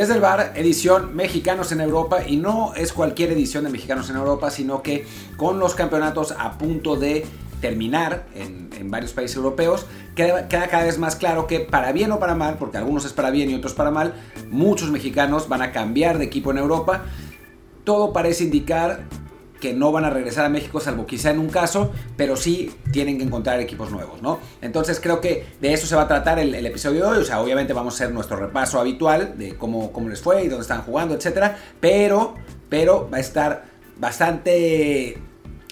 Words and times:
Desde 0.00 0.14
el 0.14 0.22
bar, 0.22 0.54
edición 0.56 1.14
Mexicanos 1.14 1.72
en 1.72 1.82
Europa 1.82 2.26
y 2.26 2.38
no 2.38 2.72
es 2.74 2.94
cualquier 2.94 3.32
edición 3.32 3.64
de 3.64 3.70
Mexicanos 3.70 4.08
en 4.08 4.16
Europa, 4.16 4.50
sino 4.50 4.82
que 4.82 5.06
con 5.36 5.58
los 5.58 5.74
campeonatos 5.74 6.32
a 6.38 6.56
punto 6.56 6.96
de 6.96 7.26
terminar 7.60 8.24
en, 8.34 8.90
varios 8.90 9.12
países 9.12 9.36
europeos, 9.36 9.84
queda, 10.14 10.48
queda, 10.48 10.68
cada 10.68 10.84
vez 10.84 10.96
más 10.96 11.16
claro 11.16 11.46
que 11.46 11.60
para 11.60 11.92
bien 11.92 12.12
o 12.12 12.18
para 12.18 12.34
mal, 12.34 12.56
porque 12.58 12.78
algunos 12.78 13.04
es 13.04 13.12
para 13.12 13.28
bien 13.30 13.50
y 13.50 13.54
otros 13.54 13.74
para 13.74 13.90
mal, 13.90 14.14
muchos 14.50 14.90
mexicanos 14.90 15.50
van 15.50 15.60
a 15.60 15.70
cambiar 15.70 16.16
de 16.16 16.24
equipo 16.24 16.50
en 16.50 16.56
Europa. 16.56 17.02
Todo 17.84 18.14
parece 18.14 18.44
indicar 18.44 19.02
que 19.60 19.72
no 19.72 19.92
van 19.92 20.04
a 20.04 20.10
regresar 20.10 20.44
a 20.44 20.48
México, 20.48 20.80
salvo 20.80 21.06
quizá 21.06 21.30
en 21.30 21.38
un 21.38 21.48
caso, 21.48 21.92
pero 22.16 22.36
sí 22.36 22.74
tienen 22.92 23.18
que 23.18 23.24
encontrar 23.24 23.60
equipos 23.60 23.90
nuevos, 23.90 24.22
¿no? 24.22 24.40
Entonces 24.60 25.00
creo 25.00 25.20
que 25.20 25.46
de 25.60 25.72
eso 25.72 25.86
se 25.86 25.94
va 25.94 26.02
a 26.02 26.08
tratar 26.08 26.38
el, 26.38 26.54
episodio 26.66 27.02
de 27.04 27.06
hoy, 27.06 27.18
o 27.18 27.24
sea, 27.24 27.40
obviamente 27.40 27.72
vamos 27.72 27.94
a 27.94 27.96
hacer 27.96 28.14
nuestro 28.14 28.36
repaso 28.36 28.80
habitual 28.80 29.38
de 29.38 29.56
cómo, 29.56 29.92
cómo 29.92 30.08
les 30.08 30.20
fue 30.20 30.44
y 30.44 30.48
dónde 30.48 30.62
están 30.62 30.82
jugando, 30.82 31.14
etcétera, 31.14 31.58
pero, 31.80 32.34
pero 32.68 33.08
va 33.12 33.18
a 33.18 33.20
estar 33.20 33.64
bastante 33.98 35.18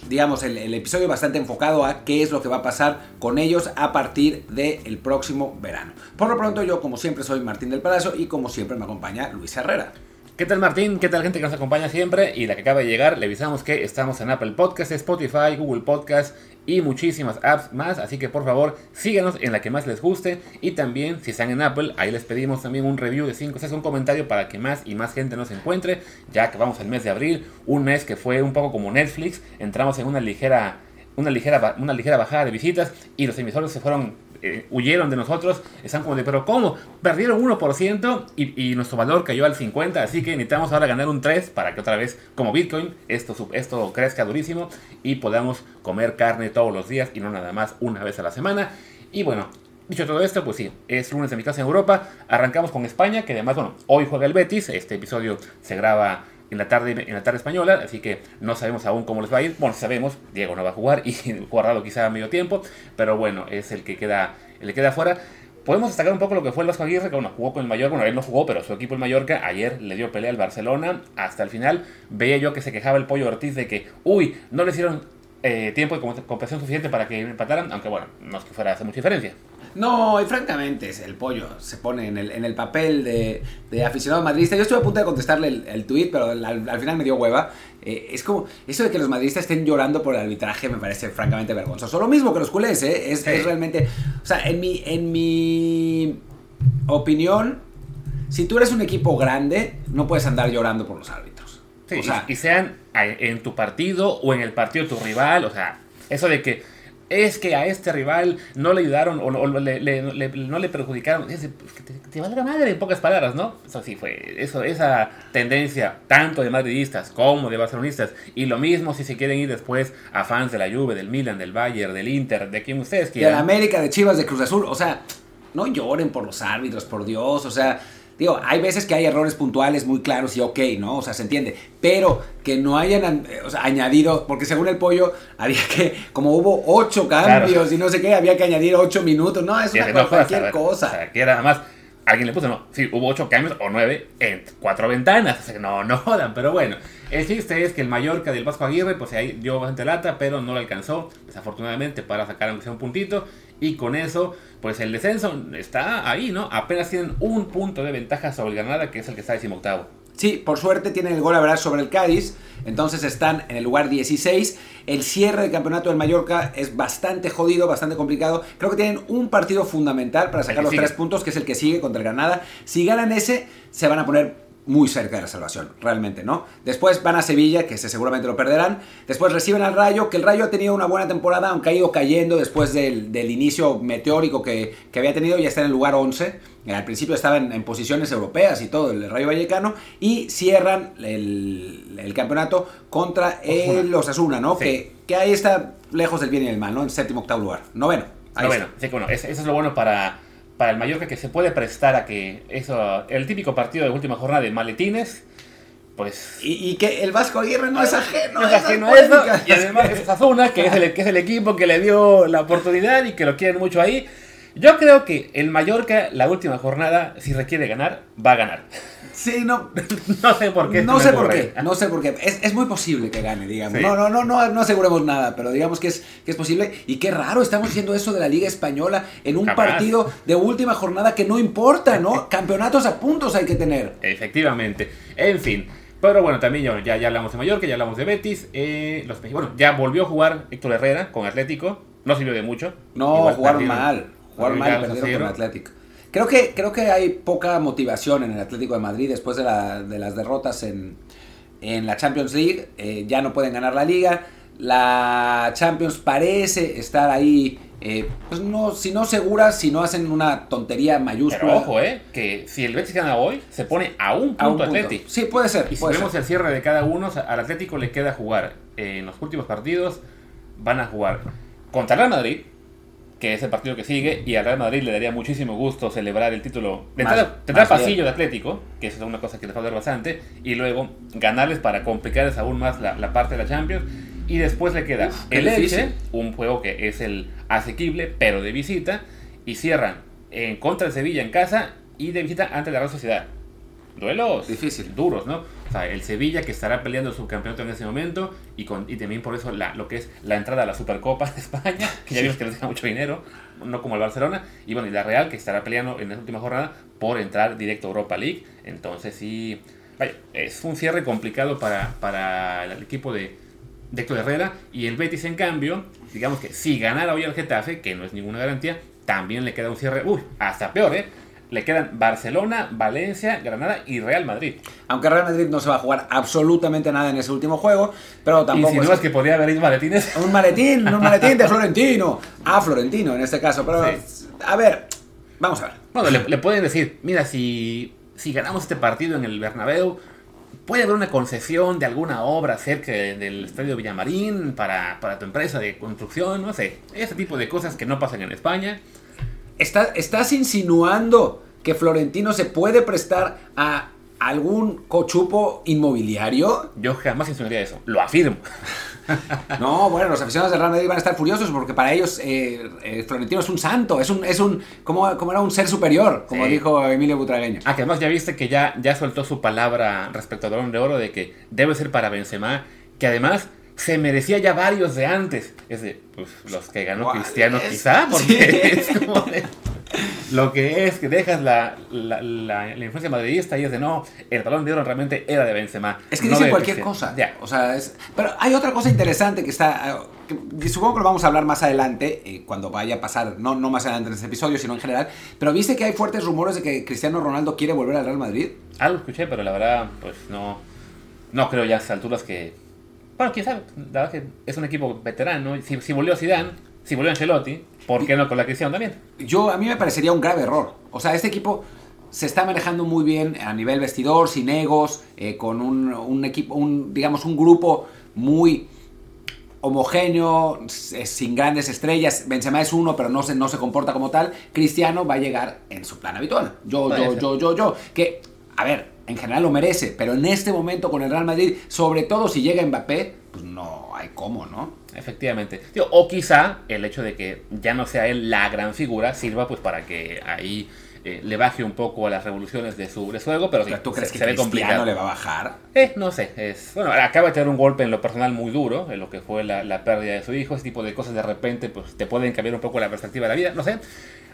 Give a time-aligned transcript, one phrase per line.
[0.09, 3.71] digamos, el, episodio bastante enfocado a qué es lo que va a pasar con ellos
[3.77, 5.93] a partir del próximo verano.
[6.17, 9.31] Por lo pronto, yo, como siempre, soy Martín del Palacio y como siempre me acompaña
[9.33, 9.93] Luis Herrera.
[10.39, 11.01] ¿Qué tal Martín?
[11.01, 12.33] ¿Qué tal gente que nos acompaña siempre?
[12.37, 15.81] Y la que acaba de llegar, le avisamos que estamos en Apple Podcasts, Spotify, Google
[15.81, 16.33] Podcasts
[16.65, 17.99] y muchísimas apps más.
[17.99, 20.39] Así que por favor síganos en la que más les guste.
[20.61, 23.73] Y también si están en Apple, ahí les pedimos también un review de 5 es
[23.73, 26.03] un comentario para que más y más gente nos encuentre.
[26.33, 29.43] Ya que vamos al mes de abril, un mes que fue un poco como Netflix.
[29.59, 30.77] Entramos en una ligera,
[31.17, 35.17] una ligera, una ligera bajada de visitas y los emisores se fueron eh, huyeron de
[35.17, 36.77] nosotros, están como de, pero ¿cómo?
[37.03, 41.21] Perdieron 1% y, y, nuestro valor cayó al 50%, así que necesitamos ahora ganar un
[41.21, 44.69] 3% para que otra vez, como Bitcoin, esto, esto crezca durísimo
[45.03, 48.31] y podamos comer carne todos los días y no nada más una vez a la
[48.31, 48.71] semana.
[49.13, 49.49] Y bueno,
[49.89, 52.11] Dicho todo esto, pues sí, es lunes en mi casa en Europa.
[52.29, 54.69] Arrancamos con España, que además, bueno, hoy juega el Betis.
[54.69, 58.87] Este episodio se graba en la tarde en la tarde española, así que no sabemos
[58.87, 59.57] aún cómo les va a ir.
[59.59, 61.13] Bueno, sabemos, Diego no va a jugar y
[61.51, 62.63] Guardado quizá a medio tiempo,
[62.97, 65.19] pero bueno, es el que queda el que queda fuera.
[65.65, 67.69] Podemos destacar un poco lo que fue el Vasco Aguirre, que bueno, jugó con el
[67.69, 70.39] Mallorca, bueno, él no jugó, pero su equipo el Mallorca ayer le dio pelea al
[70.39, 71.85] Barcelona hasta el final.
[72.09, 75.03] Veía yo que se quejaba el Pollo Ortiz de que, uy, no le hicieron
[75.43, 78.75] eh, tiempo de compensación suficiente para que empataran, aunque bueno, no es que fuera a
[78.75, 79.35] hacer mucha diferencia.
[79.75, 84.23] No, y francamente, el pollo se pone en el, en el papel de, de, aficionado
[84.23, 84.57] madridista.
[84.57, 87.51] Yo estuve a punto de contestarle el, el tweet, pero al, final me dio hueva.
[87.83, 91.11] Eh, es como, eso de que los madridistas estén llorando por el arbitraje me parece
[91.11, 91.99] francamente vergonzoso.
[91.99, 93.13] Lo mismo que los culés, ¿eh?
[93.13, 93.89] Es, es realmente.
[94.23, 96.21] O sea, en mi, en mi
[96.87, 97.61] opinión,
[98.29, 101.63] si tú eres un equipo grande, no puedes andar llorando por los árbitros.
[101.87, 105.45] o sea, y, y sean en tu partido o en el partido de tu rival,
[105.45, 105.79] o sea,
[106.11, 106.78] eso de que
[107.11, 111.27] es que a este rival no le ayudaron o, no le perjudicaron.
[111.27, 113.57] Pues, te, te valga madre en pocas palabras, ¿no?
[113.67, 118.11] Eso sí fue, eso, esa tendencia tanto de madridistas como de barcelonistas.
[118.35, 121.39] Y lo mismo si se quieren ir después a fans de la Juve, del Milan,
[121.39, 123.33] del Bayern, del Inter, de quien ustedes quieran.
[123.33, 124.65] De la América, de Chivas, de Cruz Azul.
[124.67, 125.03] O sea,
[125.55, 127.45] no lloren por los árbitros, por Dios.
[127.47, 127.81] O sea,
[128.19, 130.97] Digo, hay veces que hay errores puntuales muy claros y ok, ¿no?
[130.97, 131.57] O sea, se entiende.
[131.81, 133.27] Pero que no hayan
[133.61, 138.15] añadido, porque según el pollo, había que, como hubo ocho cambios y no sé qué,
[138.15, 139.45] había que añadir ocho minutos.
[139.45, 140.87] No, es una cualquier cosa.
[140.87, 141.61] O sea, que era nada más,
[142.07, 145.39] alguien le puso, no, sí, hubo ocho cambios o nueve en cuatro ventanas.
[145.39, 146.77] O sea, no, no jodan, pero bueno.
[147.11, 150.43] El chiste es que el Mallorca del Vasco Aguirre, pues ahí dio bastante lata, pero
[150.43, 153.27] no lo alcanzó, desafortunadamente, para sacar aunque sea un puntito.
[153.61, 156.49] Y con eso, pues el descenso está ahí, ¿no?
[156.53, 159.87] Apenas tienen un punto de ventaja sobre el Granada, que es el que está decimoctavo.
[160.19, 162.35] Sí, por suerte tienen el gol a ver sobre el Cádiz,
[162.65, 164.59] entonces están en el lugar 16.
[164.87, 168.43] El cierre del campeonato del Mallorca es bastante jodido, bastante complicado.
[168.59, 171.55] Creo que tienen un partido fundamental para sacar los tres puntos, que es el que
[171.55, 172.43] sigue contra el Granada.
[172.65, 176.45] Si ganan ese, se van a poner muy cerca de la salvación, realmente, ¿no?
[176.63, 178.81] Después van a Sevilla, que se seguramente lo perderán.
[179.07, 181.91] Después reciben al Rayo, que el Rayo ha tenido una buena temporada, aunque ha ido
[181.91, 186.41] cayendo después del, inicio meteórico que, había tenido, ya está en el lugar 11.
[186.69, 189.73] Al principio estaba en, posiciones europeas y todo, el Rayo Vallecano.
[190.01, 194.59] Y cierran el, campeonato contra el Osasuna, ¿no?
[194.59, 196.83] Que, que ahí está lejos del bien y del mal, ¿no?
[196.83, 197.63] En séptimo, octavo lugar.
[197.73, 198.05] Noveno.
[198.39, 200.21] Noveno, sí, bueno, eso es lo bueno para
[200.59, 204.17] para el Mallorca que se puede prestar a que eso, el típico partido de última
[204.17, 205.23] jornada de maletines,
[205.97, 206.39] pues...
[206.43, 209.91] Y, que el Vasco Aguirre no es ajeno, no es ajeno a eso, y además
[209.91, 213.13] es Zazuna, que es, el, que es el equipo que le dio la oportunidad y
[213.13, 214.07] que lo quieren mucho ahí.
[214.59, 218.65] Yo creo que el Mallorca, la última jornada, si requiere ganar, va a ganar.
[219.13, 219.71] Sí, no.
[220.23, 220.83] no sé por qué.
[220.83, 221.53] No sé por qué.
[221.63, 222.15] No sé por qué.
[222.43, 223.81] Es, muy posible que gane, digamos.
[223.81, 226.73] No, no, no, no, no aseguremos nada, pero digamos que es, que es posible.
[226.87, 230.75] Y qué raro, estamos haciendo eso de la Liga Española en un partido de última
[230.75, 232.29] jornada que no importa, ¿no?
[232.31, 233.95] Campeonatos a puntos hay que tener.
[234.03, 234.91] Efectivamente.
[235.17, 235.69] En fin.
[236.01, 238.49] Pero bueno, también ya, ya hablamos de Mallorca, ya hablamos de Betis.
[238.53, 241.83] Eh, los, bueno, ya volvió a jugar Héctor Herrera con Atlético.
[242.05, 242.73] No sirvió de mucho.
[242.95, 244.07] No, jugaron mal.
[244.39, 245.71] Jugaron mal y perdieron con Atlético.
[246.11, 250.17] Creo que, creo que hay poca motivación en el Atlético de Madrid después de, las
[250.17, 250.97] derrotas en,
[251.61, 252.69] la Champions League.
[252.79, 254.27] Eh, ya no pueden ganar la liga.
[254.59, 260.49] La Champions parece estar ahí eh, pues no, si no seguras, si no hacen una
[260.49, 261.53] tontería mayúscula.
[261.53, 262.03] Pero ojo, ¿eh?
[262.13, 264.65] Que si el Betis gana hoy, se pone a un punto, a un punto.
[264.65, 265.05] Atleti.
[265.07, 265.69] Sí, puede ser.
[265.71, 266.21] Y si vemos ser.
[266.21, 270.01] el cierre de cada uno, al Atlético le queda jugar eh, en los últimos partidos,
[270.59, 271.21] van a jugar
[271.71, 272.41] contra el Real Madrid,
[273.19, 276.33] que es el partido que sigue, y al Real Madrid le daría muchísimo gusto celebrar
[276.33, 276.87] el título.
[277.45, 280.21] Tendrá pasillo de Atlético, que eso es una cosa que les va a dar bastante,
[280.45, 283.85] y luego ganarles para complicarles aún más la, la parte de la Champions.
[284.29, 285.49] Y después le queda el.
[285.49, 289.03] Elche, un juego que es el asequible, pero de visita,
[289.47, 293.25] y cierran en contra de Sevilla en casa y de visita ante la Real Sociedad.
[293.97, 294.95] Duelos Difícil.
[294.95, 295.43] duros, ¿no?
[295.69, 298.97] O sea, el Sevilla que estará peleando el subcampeonato en ese momento y, con, y
[298.97, 302.15] también por eso la, lo que es la entrada a la Supercopa de España, que
[302.15, 303.23] ya vimos que les deja mucho dinero,
[303.65, 306.41] no como el Barcelona, y bueno, y la Real que estará peleando en la última
[306.41, 308.45] jornada por entrar directo a Europa League.
[308.65, 309.61] Entonces sí,
[309.99, 313.37] vaya, es un cierre complicado para, para el equipo de,
[313.91, 317.81] de Héctor Herrera y el Betis en cambio, digamos que si ganara hoy al Getafe,
[317.81, 321.07] que no es ninguna garantía, también le queda un cierre, uy, hasta peor, ¿eh?
[321.51, 324.57] Le quedan Barcelona, Valencia, Granada y Real Madrid.
[324.89, 327.93] Aunque Real Madrid no se va a jugar absolutamente nada en ese último juego,
[328.25, 328.75] pero tampoco.
[328.75, 330.15] y si no es que podría haber ido maletines.
[330.23, 332.21] Un maletín, un maletín de Florentino.
[332.45, 333.65] A Florentino en este caso.
[333.65, 333.83] Pero,
[334.47, 334.87] a ver,
[335.39, 335.75] vamos a ver.
[335.95, 339.99] Bueno, le, le pueden decir, mira, si, si ganamos este partido en el Bernabéu,
[340.67, 345.25] puede haber una concesión de alguna obra cerca de- del Estadio Villamarín para, para tu
[345.25, 346.77] empresa de construcción, no sé.
[346.93, 348.81] Ese tipo de cosas que no pasan en España.
[349.59, 353.89] ¿Está- ¿Estás insinuando que Florentino se puede prestar a
[354.19, 356.71] algún cochupo inmobiliario?
[356.77, 357.79] Yo jamás insinuaría eso.
[357.87, 358.37] Lo afirmo.
[359.59, 362.71] No, bueno, los aficionados del Real Madrid van a estar furiosos porque para ellos eh,
[362.83, 366.27] eh, Florentino es un santo, es un, es un, como, como era un ser superior,
[366.29, 366.51] como Sí.
[366.51, 367.61] dijo Emilio Butragueño.
[367.65, 370.79] Ah, que además ya viste que ya, ya soltó su palabra respecto al Balón de
[370.79, 372.65] Oro de que debe ser para Benzema,
[372.99, 375.55] que además se merecía ya varios de antes.
[375.71, 377.71] Es de, pues, los que ganó ¿Cuál Cristiano es?
[377.71, 378.81] quizá, porque Sí.
[378.93, 379.45] es como de-
[380.33, 384.05] Lo que es que dejas la, la, la- la influencia madridista y es de no,
[384.29, 385.99] el Balón de Oro realmente era de Benzema.
[386.11, 386.91] Es que no dicen de cualquier Cristiano.
[386.93, 387.15] cosa.
[387.17, 387.37] Ya.
[387.41, 390.01] O sea, es- pero hay otra cosa interesante que está.
[390.61, 393.55] que supongo que lo vamos a hablar más adelante, eh, cuando vaya a pasar, no,
[393.55, 395.09] no más adelante en este episodio, sino en general.
[395.39, 398.51] Pero viste que hay fuertes rumores de que Cristiano Ronaldo quiere volver al Real Madrid.
[398.79, 400.59] Algo escuché, pero la verdad, pues no,
[401.33, 402.53] no creo ya a estas alturas que...
[403.19, 403.63] Bueno, quién sabe,
[403.93, 405.61] la verdad que es un equipo veterano.
[405.61, 406.51] Si, si volvió Zidane,
[406.85, 408.95] si volvió Ancelotti, ¿por qué no con la Cristiano también?
[409.19, 410.75] Yo, a mí me parecería un grave error.
[410.93, 411.65] O sea, este equipo
[412.11, 416.55] se está manejando muy bien a nivel vestidor, sin egos, eh, con un, un equipo,
[416.55, 418.69] un, digamos, un grupo muy
[419.61, 422.25] homogéneo, s- sin grandes estrellas.
[422.29, 424.33] Benzema es uno, pero no se, no se comporta como tal.
[424.53, 426.55] Cristiano va a llegar en su plan habitual.
[426.65, 427.77] Yo, yo, yo, yo, yo.
[427.93, 428.23] Que,
[428.57, 432.03] a ver, en general lo merece, pero en este momento con el Real Madrid, sobre
[432.05, 434.73] todo si llega Mbappé, pues no hay cómo, ¿no?
[434.95, 435.61] Efectivamente.
[435.91, 439.61] O quizá el hecho de que ya no sea él la gran figura sirva pues
[439.61, 440.69] para que ahí
[441.05, 443.71] eh, le baje un poco a las revoluciones de su, de su ego, pero sí,
[443.71, 444.85] Pero ¿Tú crees se, que se ve Cristiano complicado.
[444.85, 445.57] le va a bajar?
[445.75, 448.89] Eh, no sé, es, bueno, acaba de tener un golpe en lo personal muy duro,
[448.91, 451.23] en lo que fue la, la pérdida de su hijo, ese tipo de cosas de
[451.23, 453.79] repente pues te pueden cambiar un poco la perspectiva de la vida, no sé.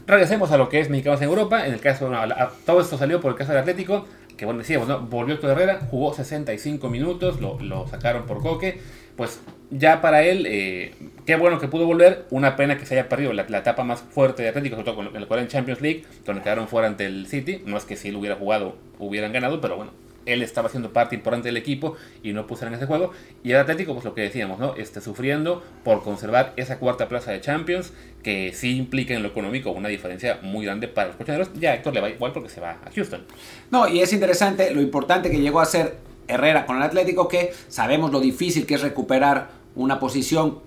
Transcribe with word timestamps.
Regresemos 0.06 0.50
a 0.52 0.58
lo 0.58 0.68
que 0.68 0.80
es 0.80 0.90
Mexicanos 0.90 1.20
en 1.22 1.28
Europa, 1.28 1.66
en 1.66 1.72
el 1.74 1.80
caso, 1.80 2.06
bueno, 2.06 2.20
a 2.20 2.26
la- 2.26 2.34
a- 2.34 2.50
todo 2.66 2.80
esto 2.80 2.98
salió 2.98 3.20
por 3.20 3.32
el 3.32 3.38
caso 3.38 3.52
del 3.52 3.60
Atlético, 3.60 4.06
que 4.36 4.44
bueno, 4.44 4.58
decíamos, 4.58 4.88
¿no? 4.88 5.00
volvió 5.00 5.34
Héctor 5.34 5.50
Herrera, 5.50 5.80
jugó 5.90 6.14
65 6.14 6.88
minutos, 6.88 7.40
lo, 7.40 7.58
lo 7.60 7.86
sacaron 7.88 8.26
por 8.26 8.42
coque, 8.42 8.80
pues 9.16 9.40
ya 9.70 10.00
para 10.00 10.22
él, 10.22 10.46
eh, 10.48 10.94
qué 11.26 11.36
bueno 11.36 11.58
que 11.58 11.68
pudo 11.68 11.86
volver, 11.86 12.26
una 12.30 12.56
pena 12.56 12.78
que 12.78 12.86
se 12.86 12.94
haya 12.94 13.08
perdido 13.08 13.32
la, 13.32 13.46
la 13.48 13.58
etapa 13.58 13.84
más 13.84 14.02
fuerte 14.02 14.42
de 14.42 14.48
Atlético, 14.48 14.76
sobre 14.76 14.84
todo 14.84 14.96
con 14.96 15.16
el 15.16 15.26
cual 15.26 15.40
en 15.40 15.48
Champions 15.48 15.80
League, 15.80 16.04
donde 16.24 16.42
quedaron 16.42 16.68
fuera 16.68 16.88
ante 16.88 17.06
el 17.06 17.26
City, 17.26 17.62
no 17.66 17.76
es 17.76 17.84
que 17.84 17.96
si 17.96 18.08
él 18.08 18.16
hubiera 18.16 18.36
jugado 18.36 18.76
hubieran 18.98 19.32
ganado, 19.32 19.60
pero 19.60 19.76
bueno, 19.76 19.92
él 20.26 20.42
estaba 20.42 20.68
siendo 20.68 20.92
parte 20.92 21.14
importante 21.14 21.48
del 21.48 21.56
equipo 21.56 21.96
y 22.22 22.32
no 22.32 22.46
pusieron 22.46 22.74
en 22.74 22.78
ese 22.78 22.86
juego. 22.86 23.12
Y 23.42 23.52
el 23.52 23.58
Atlético, 23.58 23.92
pues 23.92 24.04
lo 24.04 24.14
que 24.14 24.22
decíamos, 24.22 24.58
¿no? 24.58 24.74
Este, 24.76 25.00
sufriendo 25.00 25.62
por 25.82 26.02
conservar 26.02 26.52
esa 26.56 26.78
cuarta 26.78 27.08
plaza 27.08 27.32
de 27.32 27.40
Champions, 27.40 27.92
que 28.22 28.52
sí 28.52 28.76
implica 28.76 29.14
en 29.14 29.22
lo 29.22 29.28
económico 29.28 29.70
una 29.70 29.88
diferencia 29.88 30.38
muy 30.42 30.64
grande 30.64 30.88
para 30.88 31.08
los 31.08 31.16
cochaderos. 31.16 31.50
Ya 31.54 31.74
Héctor 31.74 31.94
le 31.94 32.00
va 32.00 32.10
igual 32.10 32.32
porque 32.32 32.48
se 32.48 32.60
va 32.60 32.72
a 32.72 32.90
Houston. 32.94 33.22
No, 33.70 33.88
y 33.88 34.00
es 34.00 34.12
interesante 34.12 34.70
lo 34.72 34.80
importante 34.80 35.30
que 35.30 35.40
llegó 35.40 35.60
a 35.60 35.66
ser 35.66 35.96
Herrera 36.26 36.66
con 36.66 36.76
el 36.76 36.82
Atlético, 36.82 37.28
que 37.28 37.52
sabemos 37.68 38.10
lo 38.10 38.20
difícil 38.20 38.66
que 38.66 38.74
es 38.74 38.82
recuperar 38.82 39.50
una 39.74 39.98
posición 39.98 40.60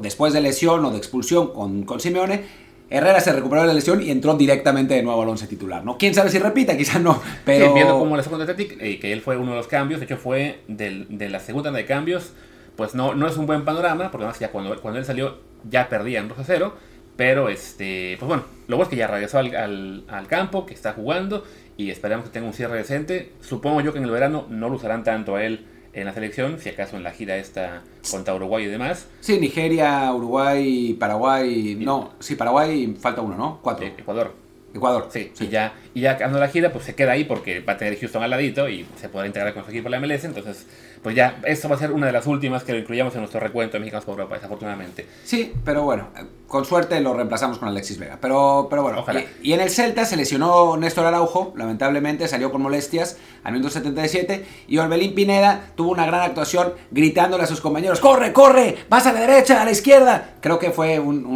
después 0.00 0.32
de 0.32 0.40
lesión 0.40 0.84
o 0.84 0.90
de 0.90 0.98
expulsión 0.98 1.52
con, 1.52 1.84
con 1.84 2.00
Simeone. 2.00 2.63
Herrera 2.90 3.20
se 3.20 3.32
recuperó 3.32 3.62
de 3.62 3.68
la 3.68 3.74
lesión 3.74 4.02
y 4.02 4.10
entró 4.10 4.34
directamente 4.36 4.94
de 4.94 5.02
nuevo 5.02 5.22
al 5.22 5.28
once 5.28 5.46
titular, 5.46 5.84
¿no? 5.84 5.96
Quién 5.98 6.14
sabe 6.14 6.30
si 6.30 6.38
repita, 6.38 6.76
quizás 6.76 7.00
no, 7.00 7.20
pero... 7.44 7.68
Sí, 7.68 7.72
viendo 7.74 7.98
como 7.98 8.16
la 8.16 8.22
segunda 8.22 8.44
Atlético, 8.44 8.76
eh, 8.80 8.98
que 8.98 9.12
él 9.12 9.20
fue 9.20 9.36
uno 9.36 9.52
de 9.52 9.56
los 9.56 9.66
cambios, 9.66 10.00
de 10.00 10.06
hecho 10.06 10.16
fue 10.16 10.60
de 10.68 11.28
la 11.30 11.40
segunda 11.40 11.70
de 11.70 11.84
cambios, 11.86 12.32
pues 12.76 12.94
no, 12.94 13.14
no 13.14 13.26
es 13.26 13.36
un 13.36 13.46
buen 13.46 13.64
panorama, 13.64 14.10
porque 14.10 14.24
además 14.24 14.38
ya 14.38 14.50
cuando, 14.50 14.80
cuando 14.80 14.98
él 15.00 15.06
salió 15.06 15.38
ya 15.68 15.88
perdían 15.88 16.28
2 16.28 16.38
a 16.38 16.44
0, 16.44 16.74
pero 17.16 17.48
este, 17.48 18.16
pues 18.18 18.26
bueno, 18.28 18.42
lo 18.66 18.76
bueno 18.76 18.84
es 18.88 18.90
que 18.90 18.96
ya 18.96 19.06
regresó 19.06 19.38
al, 19.38 19.54
al- 19.54 20.04
al 20.08 20.26
campo, 20.26 20.66
que 20.66 20.74
está 20.74 20.92
jugando, 20.92 21.44
y 21.76 21.90
esperamos 21.90 22.26
que 22.26 22.32
tenga 22.32 22.46
un 22.46 22.52
cierre 22.52 22.76
decente. 22.76 23.32
Supongo 23.40 23.80
yo 23.80 23.92
que 23.92 23.98
en 23.98 24.04
el 24.04 24.10
verano 24.10 24.46
no 24.50 24.68
lo 24.68 24.76
usarán 24.76 25.04
tanto 25.04 25.36
a 25.36 25.44
él 25.44 25.64
en 25.94 26.06
la 26.06 26.12
selección, 26.12 26.58
si 26.58 26.68
acaso 26.68 26.96
en 26.96 27.02
la 27.02 27.12
gira 27.12 27.36
esta 27.36 27.82
contra 28.10 28.34
Uruguay 28.34 28.64
y 28.64 28.68
demás. 28.68 29.06
Sí, 29.20 29.38
Nigeria, 29.38 30.12
Uruguay, 30.12 30.94
Paraguay... 30.98 31.76
No, 31.76 32.12
sí, 32.18 32.34
Paraguay 32.34 32.96
falta 33.00 33.20
uno, 33.20 33.36
¿no? 33.36 33.60
Cuatro. 33.62 33.86
Ecuador. 33.86 34.43
Ecuador. 34.74 35.08
Sí, 35.10 35.32
Y, 35.40 35.48
ya, 35.48 35.74
Y 35.94 36.00
ya 36.00 36.16
cuando 36.16 36.38
la 36.40 36.48
gira, 36.48 36.72
pues 36.72 36.84
se 36.84 36.94
queda 36.94 37.12
ahí 37.12 37.24
porque 37.24 37.60
va 37.60 37.74
a 37.74 37.76
tener 37.78 37.98
Houston 37.98 38.22
al 38.22 38.30
ladito 38.30 38.68
y 38.68 38.86
se 38.96 39.08
podrá 39.08 39.26
integrar 39.26 39.54
con 39.54 39.64
su 39.64 39.70
equipo 39.70 39.88
la 39.88 40.00
MLS. 40.00 40.24
Entonces, 40.24 40.66
pues 41.02 41.14
ya, 41.14 41.38
esto 41.44 41.68
va 41.68 41.76
a 41.76 41.78
ser 41.78 41.92
una 41.92 42.06
de 42.06 42.12
las 42.12 42.26
últimas 42.26 42.64
que 42.64 42.72
lo 42.72 42.78
incluyamos 42.78 43.14
en 43.14 43.20
nuestro 43.20 43.38
recuento 43.38 43.74
de 43.74 43.80
mexicanos 43.80 44.04
por 44.04 44.12
Europa, 44.12 44.34
desafortunadamente. 44.34 45.06
Sí, 45.24 45.52
pero 45.64 45.82
bueno, 45.82 46.08
con 46.48 46.64
suerte 46.64 47.00
lo 47.00 47.14
reemplazamos 47.14 47.58
con 47.58 47.68
Alexis 47.68 47.98
Vega. 47.98 48.18
Pero, 48.20 48.66
pero 48.68 48.82
bueno, 48.82 49.00
Ojalá. 49.00 49.20
Y, 49.42 49.50
y 49.50 49.52
en 49.52 49.60
el 49.60 49.70
Celta 49.70 50.04
se 50.04 50.16
lesionó 50.16 50.76
Néstor 50.76 51.06
Araujo, 51.06 51.52
lamentablemente 51.56 52.26
salió 52.26 52.50
con 52.50 52.62
molestias 52.62 53.18
al 53.44 53.52
minuto 53.52 53.70
77. 53.70 54.46
Y 54.68 54.78
Orbelín 54.78 55.14
Pineda 55.14 55.72
tuvo 55.76 55.92
una 55.92 56.06
gran 56.06 56.22
actuación 56.22 56.72
gritándole 56.90 57.44
a 57.44 57.46
sus 57.46 57.60
compañeros: 57.60 58.00
¡Corre, 58.00 58.32
corre! 58.32 58.76
¡Vas 58.88 59.06
a 59.06 59.12
la 59.12 59.20
derecha, 59.20 59.62
a 59.62 59.64
la 59.64 59.70
izquierda! 59.70 60.34
Creo 60.40 60.58
que 60.58 60.70
fue 60.70 60.98
un, 60.98 61.26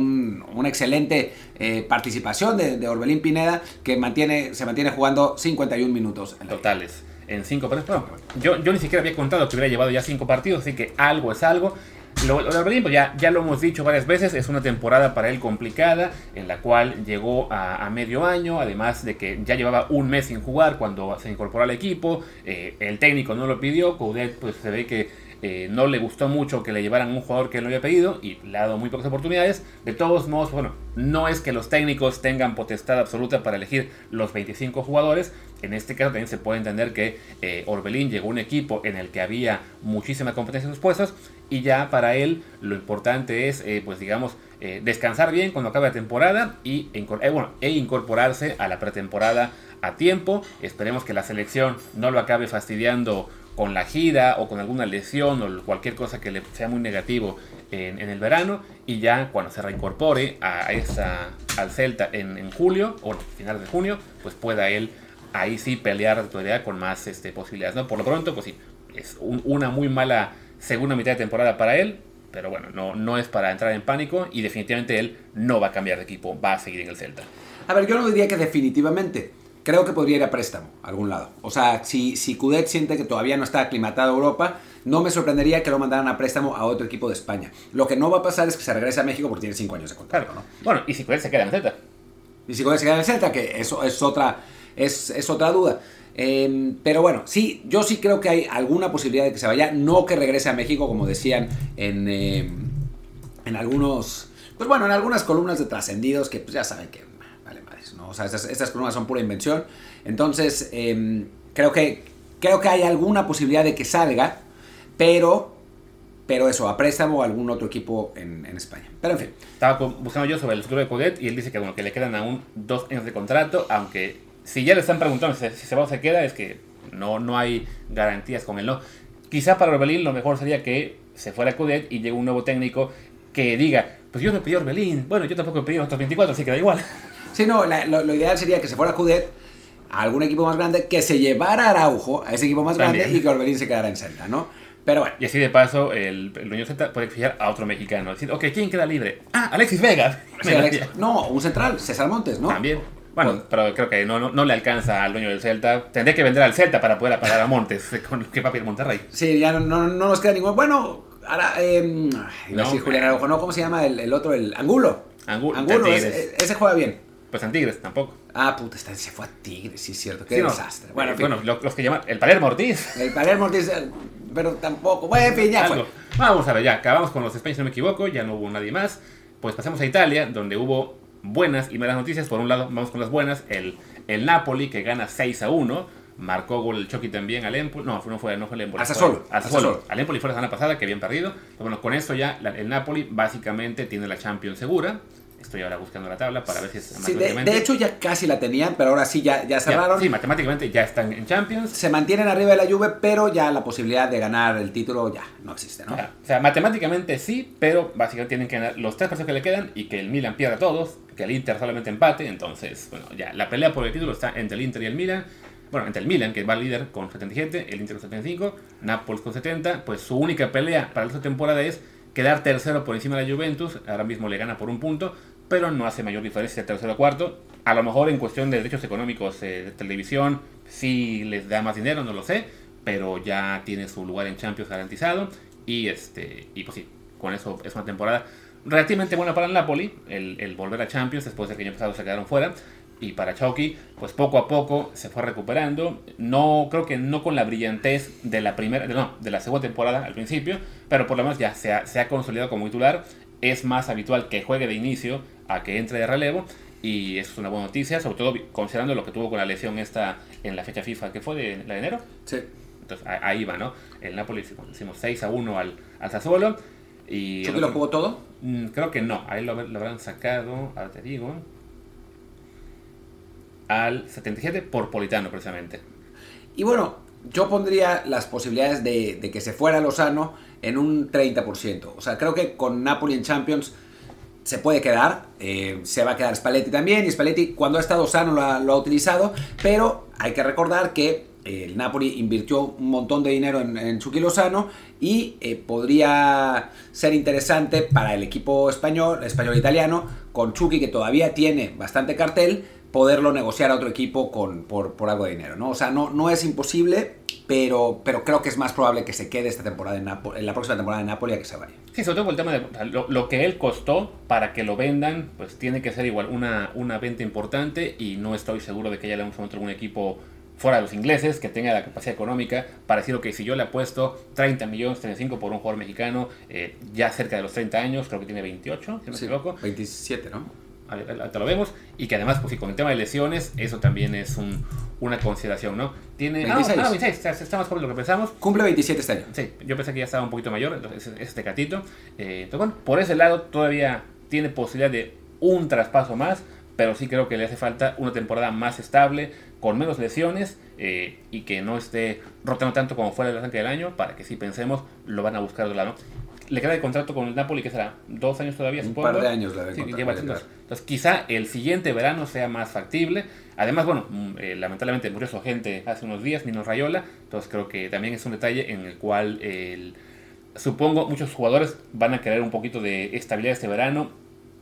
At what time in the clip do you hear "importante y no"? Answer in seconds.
317.23-318.35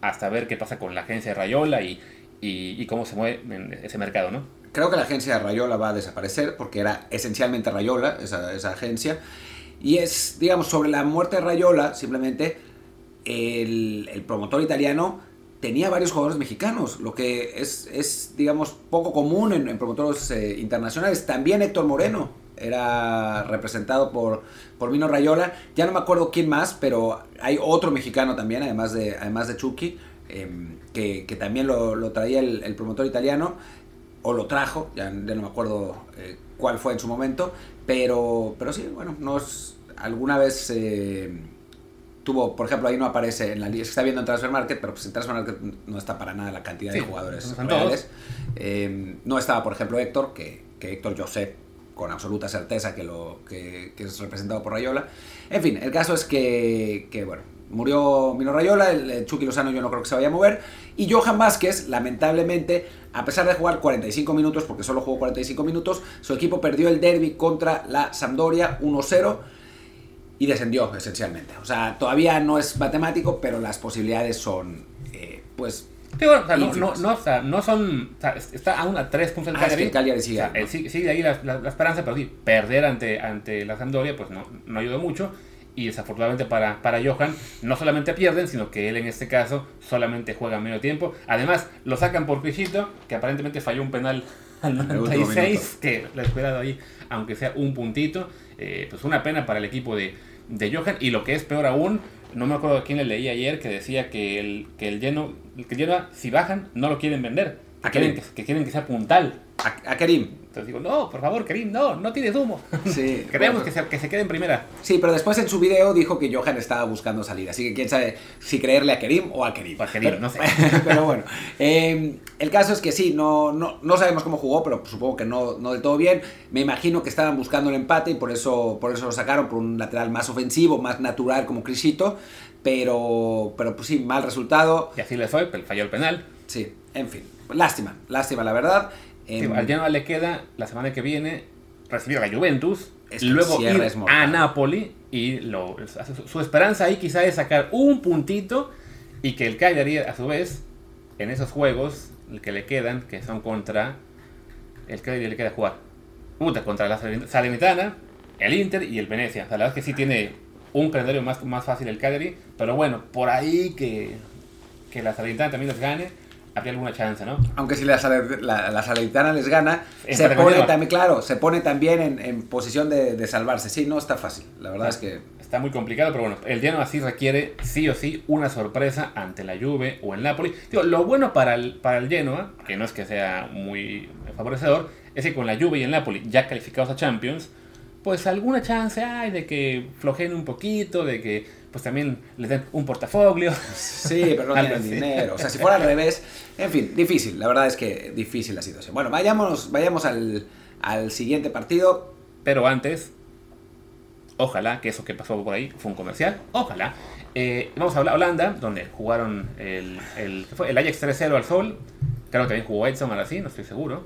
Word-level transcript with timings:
hasta 0.00 0.28
ver 0.28 0.46
qué 0.46 0.56
pasa 0.56 0.78
con 0.78 0.94
la 0.94 1.02
agencia 1.02 1.32
de 1.32 1.34
Rayola 1.36 1.82
y, 1.82 2.00
y, 2.40 2.76
y 2.80 2.86
cómo 2.86 3.06
se 3.06 3.16
mueve 3.16 3.40
en 3.54 3.72
ese 3.82 3.96
mercado, 3.98 4.30
¿no? 4.30 4.42
Creo 4.72 4.90
que 4.90 4.96
la 4.96 5.02
agencia 5.02 5.38
de 5.38 5.42
Rayola 5.42 5.76
va 5.76 5.88
a 5.90 5.92
desaparecer 5.94 6.56
porque 6.56 6.80
era 6.80 7.06
esencialmente 7.10 7.70
Rayola, 7.70 8.18
esa, 8.20 8.52
esa 8.52 8.70
agencia. 8.72 9.18
Y 9.80 9.99
es, 9.99 10.38
digamos, 10.38 10.68
sobre 10.68 10.88
la 10.88 11.04
muerte 11.04 11.37
de 11.37 11.42
Rayola, 11.42 11.95
simplemente 11.95 12.56
el, 13.25 14.25
promotor 14.26 14.62
italiano 14.62 15.21
tenía 15.61 15.90
varios 15.90 16.12
jugadores 16.12 16.38
mexicanos, 16.38 17.00
lo 17.00 17.14
que 17.14 17.61
es, 17.61 17.88
es 17.92 18.35
digamos, 18.37 18.76
poco 18.90 19.12
común 19.12 19.52
en, 19.52 19.78
promotores 19.78 20.30
eh, 20.30 20.59
internacionales. 20.59 21.26
También 21.26 21.62
Héctor 21.62 21.87
Moreno 21.87 22.30
era 22.56 23.42
representado 23.45 24.12
por, 24.12 24.42
por 24.78 24.90
Mino 24.90 25.09
Rayola. 25.09 25.54
Ya 25.75 25.87
no 25.87 25.92
me 25.92 25.99
acuerdo 25.99 26.30
quién 26.30 26.49
más, 26.49 26.75
pero 26.75 27.21
hay 27.40 27.59
otro 27.61 27.90
mexicano 27.90 28.37
también, 28.37 28.62
además 28.62 28.92
de, 28.92 29.16
además 29.16 29.49
de 29.49 29.56
Chucky, 29.56 29.99
eh, 30.28 30.49
que, 30.92 31.26
que 31.26 31.37
también 31.37 31.66
lo, 31.66 31.95
lo 31.95 32.12
traía 32.12 32.40
el 32.40 32.75
promotor 32.75 33.06
italiano 33.06 33.56
o 34.28 34.33
lo 34.33 34.47
trajo, 34.47 34.90
ya, 34.97 35.04
ya 35.04 35.35
no 35.37 35.42
me 35.42 35.47
acuerdo 35.47 35.95
eh, 36.16 36.37
cuál 36.56 36.80
fue 36.80 36.92
en 36.92 36.99
su 36.99 37.06
momento, 37.06 37.52
pero, 37.87 38.56
pero 38.59 38.73
sí, 38.73 38.90
bueno, 38.92 39.14
nos, 39.21 39.76
alguna 39.97 40.37
vez 40.37 40.68
eh, 40.71 41.30
tuvo, 42.25 42.56
por 42.56 42.67
ejemplo, 42.67 42.89
ahí 42.89 42.97
no 42.97 43.06
aparece 43.06 43.52
en 43.52 43.60
la 43.60 43.69
lista, 43.69 43.84
se 43.84 43.91
está 43.91 44.02
viendo 44.02 44.21
en 44.21 44.25
Transfer 44.25 44.50
Market, 44.50 44.80
pero 44.80 44.95
pues 44.95 45.06
en 45.06 45.12
Transfer 45.12 45.36
Market 45.36 45.60
no 45.86 45.97
está 45.97 46.19
para 46.19 46.34
nada 46.34 46.50
la 46.50 46.65
cantidad 46.65 46.93
Sí, 46.93 46.99
de 46.99 47.04
jugadores 47.04 47.56
reales. 47.56 48.08
Eh, 48.56 49.15
no 49.25 49.39
estaba, 49.39 49.62
por 49.62 49.75
ejemplo, 49.75 49.97
Héctor, 50.00 50.34
que, 50.34 50.65
que 50.80 50.95
Héctor 50.95 51.17
Josep, 51.17 51.54
con 51.95 52.10
absoluta 52.10 52.49
certeza 52.49 52.97
que, 52.97 53.04
lo, 53.04 53.39
que, 53.49 53.93
que 53.97 54.02
es 54.02 54.19
representado 54.19 54.60
por 54.65 54.73
Rayola. 54.73 55.06
En 55.50 55.62
fin, 55.62 55.76
el 55.80 55.93
caso 55.93 56.15
es 56.15 56.25
que, 56.25 57.06
que 57.12 57.25
bueno, 57.25 57.43
murió 57.70 58.34
Mino 58.34 58.52
Rayola, 58.52 58.90
el, 58.90 59.24
Chucky 59.26 59.44
Lozano 59.46 59.70
yo 59.70 59.80
no 59.82 59.88
creo 59.90 60.02
que 60.02 60.08
se 60.08 60.14
vaya 60.14 60.28
a 60.28 60.30
mover, 60.30 60.60
y 60.96 61.10
Johan 61.10 61.38
Vázquez, 61.38 61.88
lamentablemente, 61.88 62.86
a 63.12 63.24
pesar 63.24 63.46
de 63.46 63.54
jugar 63.54 63.80
45 63.80 64.32
minutos, 64.34 64.64
porque 64.64 64.82
solo 64.82 65.00
jugó 65.00 65.18
45 65.18 65.64
minutos, 65.64 66.02
su 66.20 66.34
equipo 66.34 66.60
perdió 66.60 66.88
el 66.88 67.00
derby 67.00 67.32
contra 67.32 67.84
la 67.88 68.12
Sampdoria 68.12 68.78
1-0 68.80 69.36
y 70.38 70.46
descendió 70.46 70.94
esencialmente. 70.94 71.54
O 71.60 71.64
sea, 71.64 71.96
todavía 71.98 72.38
no 72.40 72.58
es 72.58 72.78
matemático, 72.78 73.40
pero 73.40 73.58
las 73.58 73.78
posibilidades 73.78 74.36
son, 74.36 74.84
eh, 75.12 75.42
pues, 75.56 75.88
Sí, 76.18 76.24
bueno, 76.24 76.44
o 76.44 76.46
sea, 76.46 76.56
no, 76.56 76.72
no, 76.72 76.94
no, 76.94 77.12
o 77.12 77.16
sea, 77.20 77.42
no 77.42 77.60
son. 77.60 78.10
o 78.16 78.20
sea, 78.22 78.34
está 78.36 78.78
aún 78.78 78.96
a 78.96 79.10
tres 79.10 79.32
puntos 79.32 79.52
del 79.52 79.62
Ah, 79.62 79.66
es 79.66 79.76
que 79.76 79.90
Cagliari. 79.90 79.92
Cagliari 79.92 80.22
sigue 80.22 80.40
ahí, 80.40 80.66
sigue, 80.66 80.88
sigue 80.88 81.10
ahí 81.10 81.22
la, 81.22 81.38
la- 81.44 81.58
la 81.60 81.68
esperanza, 81.68 82.04
pero 82.04 82.16
sí, 82.16 82.30
perder 82.42 82.86
ante, 82.86 83.20
ante 83.20 83.66
la 83.66 83.76
Sampdoria, 83.76 84.16
pues 84.16 84.30
no, 84.30 84.46
no 84.64 84.80
ayudó 84.80 84.98
mucho. 84.98 85.30
Y 85.76 85.86
desafortunadamente 85.86 86.47
para, 86.47 86.82
para 86.82 87.00
Johan, 87.02 87.36
no 87.62 87.76
solamente 87.76 88.15
pierden, 88.15 88.49
sino 88.49 88.71
que 88.71 88.89
él 88.89 88.97
en 88.97 89.06
este 89.06 89.28
caso 89.28 89.67
solamente 89.86 90.34
juega 90.34 90.58
medio 90.58 90.80
tiempo. 90.80 91.15
Además, 91.28 91.69
lo 91.84 91.97
sacan 91.97 92.26
por 92.26 92.43
Crisito, 92.43 92.91
que 93.08 93.15
aparentemente 93.15 93.60
falló 93.60 93.82
un 93.82 93.91
penal 93.91 94.25
al 94.62 94.73
el 94.73 94.78
último 94.80 95.26
96, 95.26 95.78
que 95.80 96.06
le 96.15 96.23
esperado 96.23 96.58
ahí, 96.58 96.78
aunque 97.10 97.36
sea 97.36 97.52
un 97.54 97.75
puntito. 97.75 98.28
Eh, 98.58 98.86
pues 98.89 99.04
una 99.04 99.23
pena 99.23 99.45
para 99.45 99.58
el 99.58 99.67
equipo 99.67 99.95
de, 99.95 100.15
de 100.49 100.75
Johan. 100.75 100.97
Y 100.99 101.10
lo 101.10 101.25
que 101.25 101.34
es 101.34 101.45
peor 101.45 101.67
aún, 101.67 102.00
no 102.34 102.47
me 102.47 102.54
acuerdo 102.54 102.78
a 102.78 102.84
quién 102.84 102.99
le 102.99 103.04
leí 103.04 103.28
ayer 103.28 103.60
que 103.60 103.69
decía 103.69 104.08
que 104.08 104.41
el, 104.41 104.69
que 104.78 104.89
el 104.89 105.00
lleno, 105.00 105.34
que 105.56 105.75
el 105.75 105.80
Genoa, 105.80 106.08
si 106.12 106.30
bajan, 106.30 106.69
no 106.75 106.89
lo 106.89 106.99
quieren 106.99 107.21
vender. 107.21 107.58
Que 107.82 107.89
¿A 107.89 107.91
quieren 107.91 108.15
que, 108.15 108.23
que 108.34 108.45
quieren 108.45 108.65
que 108.65 108.71
sea 108.71 108.86
puntal. 108.86 109.43
a, 109.58 109.93
a 109.93 109.97
Kerim. 109.99 110.46
Entonces 110.56 110.75
digo, 110.75 110.80
no, 110.80 111.10
por 111.10 111.21
favor, 111.21 111.45
Karim, 111.45 111.71
no, 111.71 111.97
no 111.97 112.14
tienes 112.14 112.34
humo. 112.34 112.58
Sí, 112.86 113.26
Queremos 113.30 113.56
bueno, 113.56 113.64
que 113.64 113.71
se, 113.71 113.86
que 113.88 113.99
se 113.99 114.08
quede 114.08 114.23
en 114.23 114.28
primera. 114.28 114.64
Sí, 114.80 114.97
pero 114.99 115.12
después 115.12 115.36
en 115.36 115.50
su 115.50 115.60
video 115.60 115.92
dijo 115.92 116.19
que 116.19 116.34
Johan 116.34 116.56
estaba 116.56 116.84
buscando 116.84 117.23
salir. 117.23 117.50
Así 117.50 117.62
que 117.69 117.75
quién 117.75 117.90
sabe 117.90 118.16
si 118.38 118.58
creerle 118.58 118.92
a 118.92 118.99
Kerim 118.99 119.30
o 119.34 119.45
a 119.45 119.52
Kerim. 119.52 119.78
A 119.82 119.86
Kerim, 119.86 120.08
pero, 120.08 120.21
no 120.21 120.30
sé. 120.30 120.38
pero 120.84 121.04
bueno, 121.04 121.25
eh, 121.58 122.16
el 122.38 122.50
caso 122.50 122.73
es 122.73 122.80
que 122.80 122.90
sí, 122.90 123.12
no, 123.14 123.52
no, 123.52 123.80
no 123.82 123.97
sabemos 123.99 124.23
cómo 124.23 124.38
jugó, 124.38 124.62
pero 124.62 124.82
supongo 124.86 125.16
que 125.16 125.26
no, 125.26 125.58
no 125.58 125.73
del 125.73 125.82
todo 125.82 125.99
bien. 125.99 126.23
Me 126.52 126.60
imagino 126.60 127.02
que 127.02 127.10
estaban 127.10 127.36
buscando 127.36 127.69
el 127.69 127.76
empate 127.76 128.12
y 128.12 128.14
por 128.14 128.30
eso, 128.30 128.78
por 128.80 128.92
eso 128.95 129.04
lo 129.04 129.12
sacaron 129.12 129.50
por 129.50 129.58
un 129.58 129.76
lateral 129.76 130.10
más 130.10 130.30
ofensivo, 130.30 130.78
más 130.78 131.00
natural 131.00 131.45
como 131.45 131.62
Crisito. 131.62 132.16
Pero, 132.62 133.52
pero 133.58 133.76
pues 133.76 133.88
sí, 133.88 133.99
mal 133.99 134.23
resultado. 134.23 134.90
Y 134.97 135.02
así 135.02 135.19
le 135.19 135.28
fue, 135.28 135.49
falló 135.49 135.82
el 135.82 135.90
penal. 135.90 136.25
Sí, 136.47 136.73
en 136.95 137.10
fin. 137.10 137.25
Lástima, 137.52 137.95
lástima 138.08 138.42
la 138.42 138.54
verdad. 138.54 138.90
Em, 139.28 139.52
al 139.52 139.67
Genoa 139.67 139.89
le 139.89 140.04
queda 140.04 140.45
la 140.56 140.67
semana 140.67 140.93
que 140.93 141.02
viene 141.02 141.45
recibir 141.89 142.19
a 142.19 142.26
la 142.26 142.34
Juventus, 142.34 142.93
Es 143.10 143.21
que 143.21 143.26
el 143.26 143.32
luego 143.32 143.60
ir 143.60 143.93
a 144.08 144.26
Napoli 144.26 144.93
y 145.10 145.41
lo, 145.41 145.76
su, 146.26 146.41
esperanza 146.41 146.84
ahí 146.84 146.97
quizá 146.97 147.25
es 147.25 147.36
sacar 147.36 147.69
un 147.73 148.02
puntito 148.02 148.71
y 149.23 149.32
que 149.32 149.47
el 149.47 149.56
Cagliari 149.56 149.99
a 149.99 150.15
su 150.15 150.26
vez 150.26 150.62
en 151.19 151.30
esos 151.30 151.50
juegos 151.50 152.10
que 152.43 152.52
le 152.52 152.67
quedan, 152.67 153.02
que 153.02 153.23
son 153.23 153.41
contra 153.41 153.97
el 154.89 155.00
Cagliari 155.00 155.28
le 155.28 155.36
queda 155.36 155.50
jugar 155.50 155.75
puta, 156.39 156.65
contra 156.65 156.89
la 156.89 157.00
Salern- 157.00 157.26
Salernitana, 157.26 157.97
el 158.39 158.52
Inter 158.54 158.82
y 158.82 158.99
el 158.99 159.06
Venecia. 159.06 159.45
O 159.45 159.49
sea, 159.49 159.58
la 159.58 159.65
verdad 159.65 159.78
es 159.78 159.84
que 159.84 159.91
sí 159.91 159.95
tiene 159.97 160.32
un 160.73 160.91
calendario 160.91 161.23
más, 161.23 161.43
más 161.45 161.65
fácil 161.65 161.89
el 161.89 161.99
Cagliari, 161.99 162.36
pero 162.58 162.76
bueno, 162.76 163.02
por 163.12 163.30
ahí 163.30 163.75
que, 163.75 164.17
que 164.91 165.02
la 165.02 165.15
Salernitana 165.15 165.50
también 165.50 165.73
les 165.73 165.80
gane, 165.80 166.08
habría 166.56 166.73
alguna 166.73 166.92
chance, 166.92 167.25
¿no? 167.25 167.38
Aunque 167.54 167.76
si 167.76 167.84
la, 167.84 167.97
la, 168.40 168.71
la 168.71 168.82
Salernitana 168.82 169.32
les 169.32 169.47
gana, 169.49 169.84
se 170.10 170.28
pone 170.30 170.62
también, 170.62 170.88
claro, 170.88 171.23
se 171.23 171.36
pone 171.36 171.60
también 171.60 172.00
en, 172.02 172.19
en 172.19 172.42
posición 172.42 172.90
de, 172.90 173.14
de 173.14 173.26
salvarse. 173.28 173.69
Sí, 173.69 173.86
no 173.86 173.99
está 173.99 174.16
fácil. 174.16 174.45
La 174.60 174.71
verdad 174.71 174.88
es 174.88 174.97
que 174.97 175.21
Está 175.47 175.60
muy 175.60 175.71
complicado, 175.71 176.10
pero 176.10 176.25
bueno, 176.25 176.38
el 176.45 176.60
Genoa 176.60 176.86
sí 176.86 176.99
requiere 176.99 177.54
sí 177.62 177.88
o 177.88 177.95
sí 177.95 178.25
una 178.26 178.49
sorpresa 178.49 179.12
ante 179.14 179.45
la 179.45 179.56
Juve 179.56 180.00
o 180.02 180.12
el 180.12 180.25
Napoli. 180.25 180.52
Digo, 180.73 180.82
lo 180.82 181.04
bueno 181.04 181.32
para 181.32 181.54
el, 181.54 181.76
para 181.76 181.99
el 181.99 182.08
Genoa, 182.08 182.54
que 182.66 182.76
no 182.76 182.84
es 182.84 182.90
que 182.92 183.06
sea 183.06 183.49
muy 183.52 184.08
favorecedor, 184.36 184.90
es 185.14 185.25
que 185.25 185.34
con 185.34 185.47
la 185.47 185.56
Juve 185.56 185.78
y 185.78 185.84
el 185.84 185.92
Napoli 185.92 186.25
ya 186.28 186.49
calificados 186.49 186.90
a 186.90 186.97
Champions, 186.97 187.49
pues 188.02 188.26
alguna 188.26 188.60
chance 188.60 189.04
hay 189.04 189.30
de 189.30 189.47
que 189.47 189.86
flojeen 190.00 190.34
un 190.34 190.45
poquito, 190.45 191.04
de 191.04 191.23
que 191.23 191.47
pues 191.76 191.84
también 191.84 192.17
les 192.39 192.49
den 192.49 192.65
un 192.73 192.86
portafolio. 192.86 193.52
Sí, 193.75 194.32
pero 194.34 194.47
no 194.47 194.54
tienen 194.60 194.82
dinero. 194.82 195.34
O 195.34 195.39
sea, 195.39 195.50
si 195.50 195.58
fuera 195.58 195.76
al 195.76 195.82
revés, 195.82 196.23
en 196.56 196.71
fin, 196.71 196.93
difícil. 196.97 197.39
La 197.39 197.47
verdad 197.49 197.67
es 197.67 197.76
que 197.76 198.15
difícil 198.17 198.54
la 198.54 198.62
situación. 198.62 198.95
Bueno, 198.95 199.10
vayamos, 199.10 199.71
vayamos 199.71 200.06
al, 200.06 200.47
al 200.80 201.10
siguiente 201.10 201.50
partido. 201.50 202.15
Pero 202.45 202.67
antes, 202.67 203.12
ojalá 204.39 204.80
que 204.80 204.89
eso 204.89 205.04
que 205.04 205.12
pasó 205.12 205.45
por 205.45 205.52
ahí 205.52 205.71
fue 205.76 205.91
un 205.91 205.97
comercial. 205.99 206.41
Ojalá. 206.52 206.95
Eh, 207.34 207.73
vamos 207.76 207.95
a 207.95 207.99
hablar 207.99 208.15
Holanda, 208.15 208.56
donde 208.58 208.86
jugaron 208.86 209.50
el, 209.58 210.00
el, 210.17 210.47
fue? 210.47 210.71
el 210.71 210.78
Ajax 210.78 211.02
3-0 211.02 211.36
al 211.36 211.45
Sol. 211.45 211.78
Creo 212.30 212.45
que 212.45 212.49
también 212.49 212.67
jugó 212.67 212.86
Edson 212.86 213.10
ahora 213.10 213.26
sí, 213.26 213.43
no 213.43 213.49
estoy 213.49 213.65
seguro. 213.65 214.02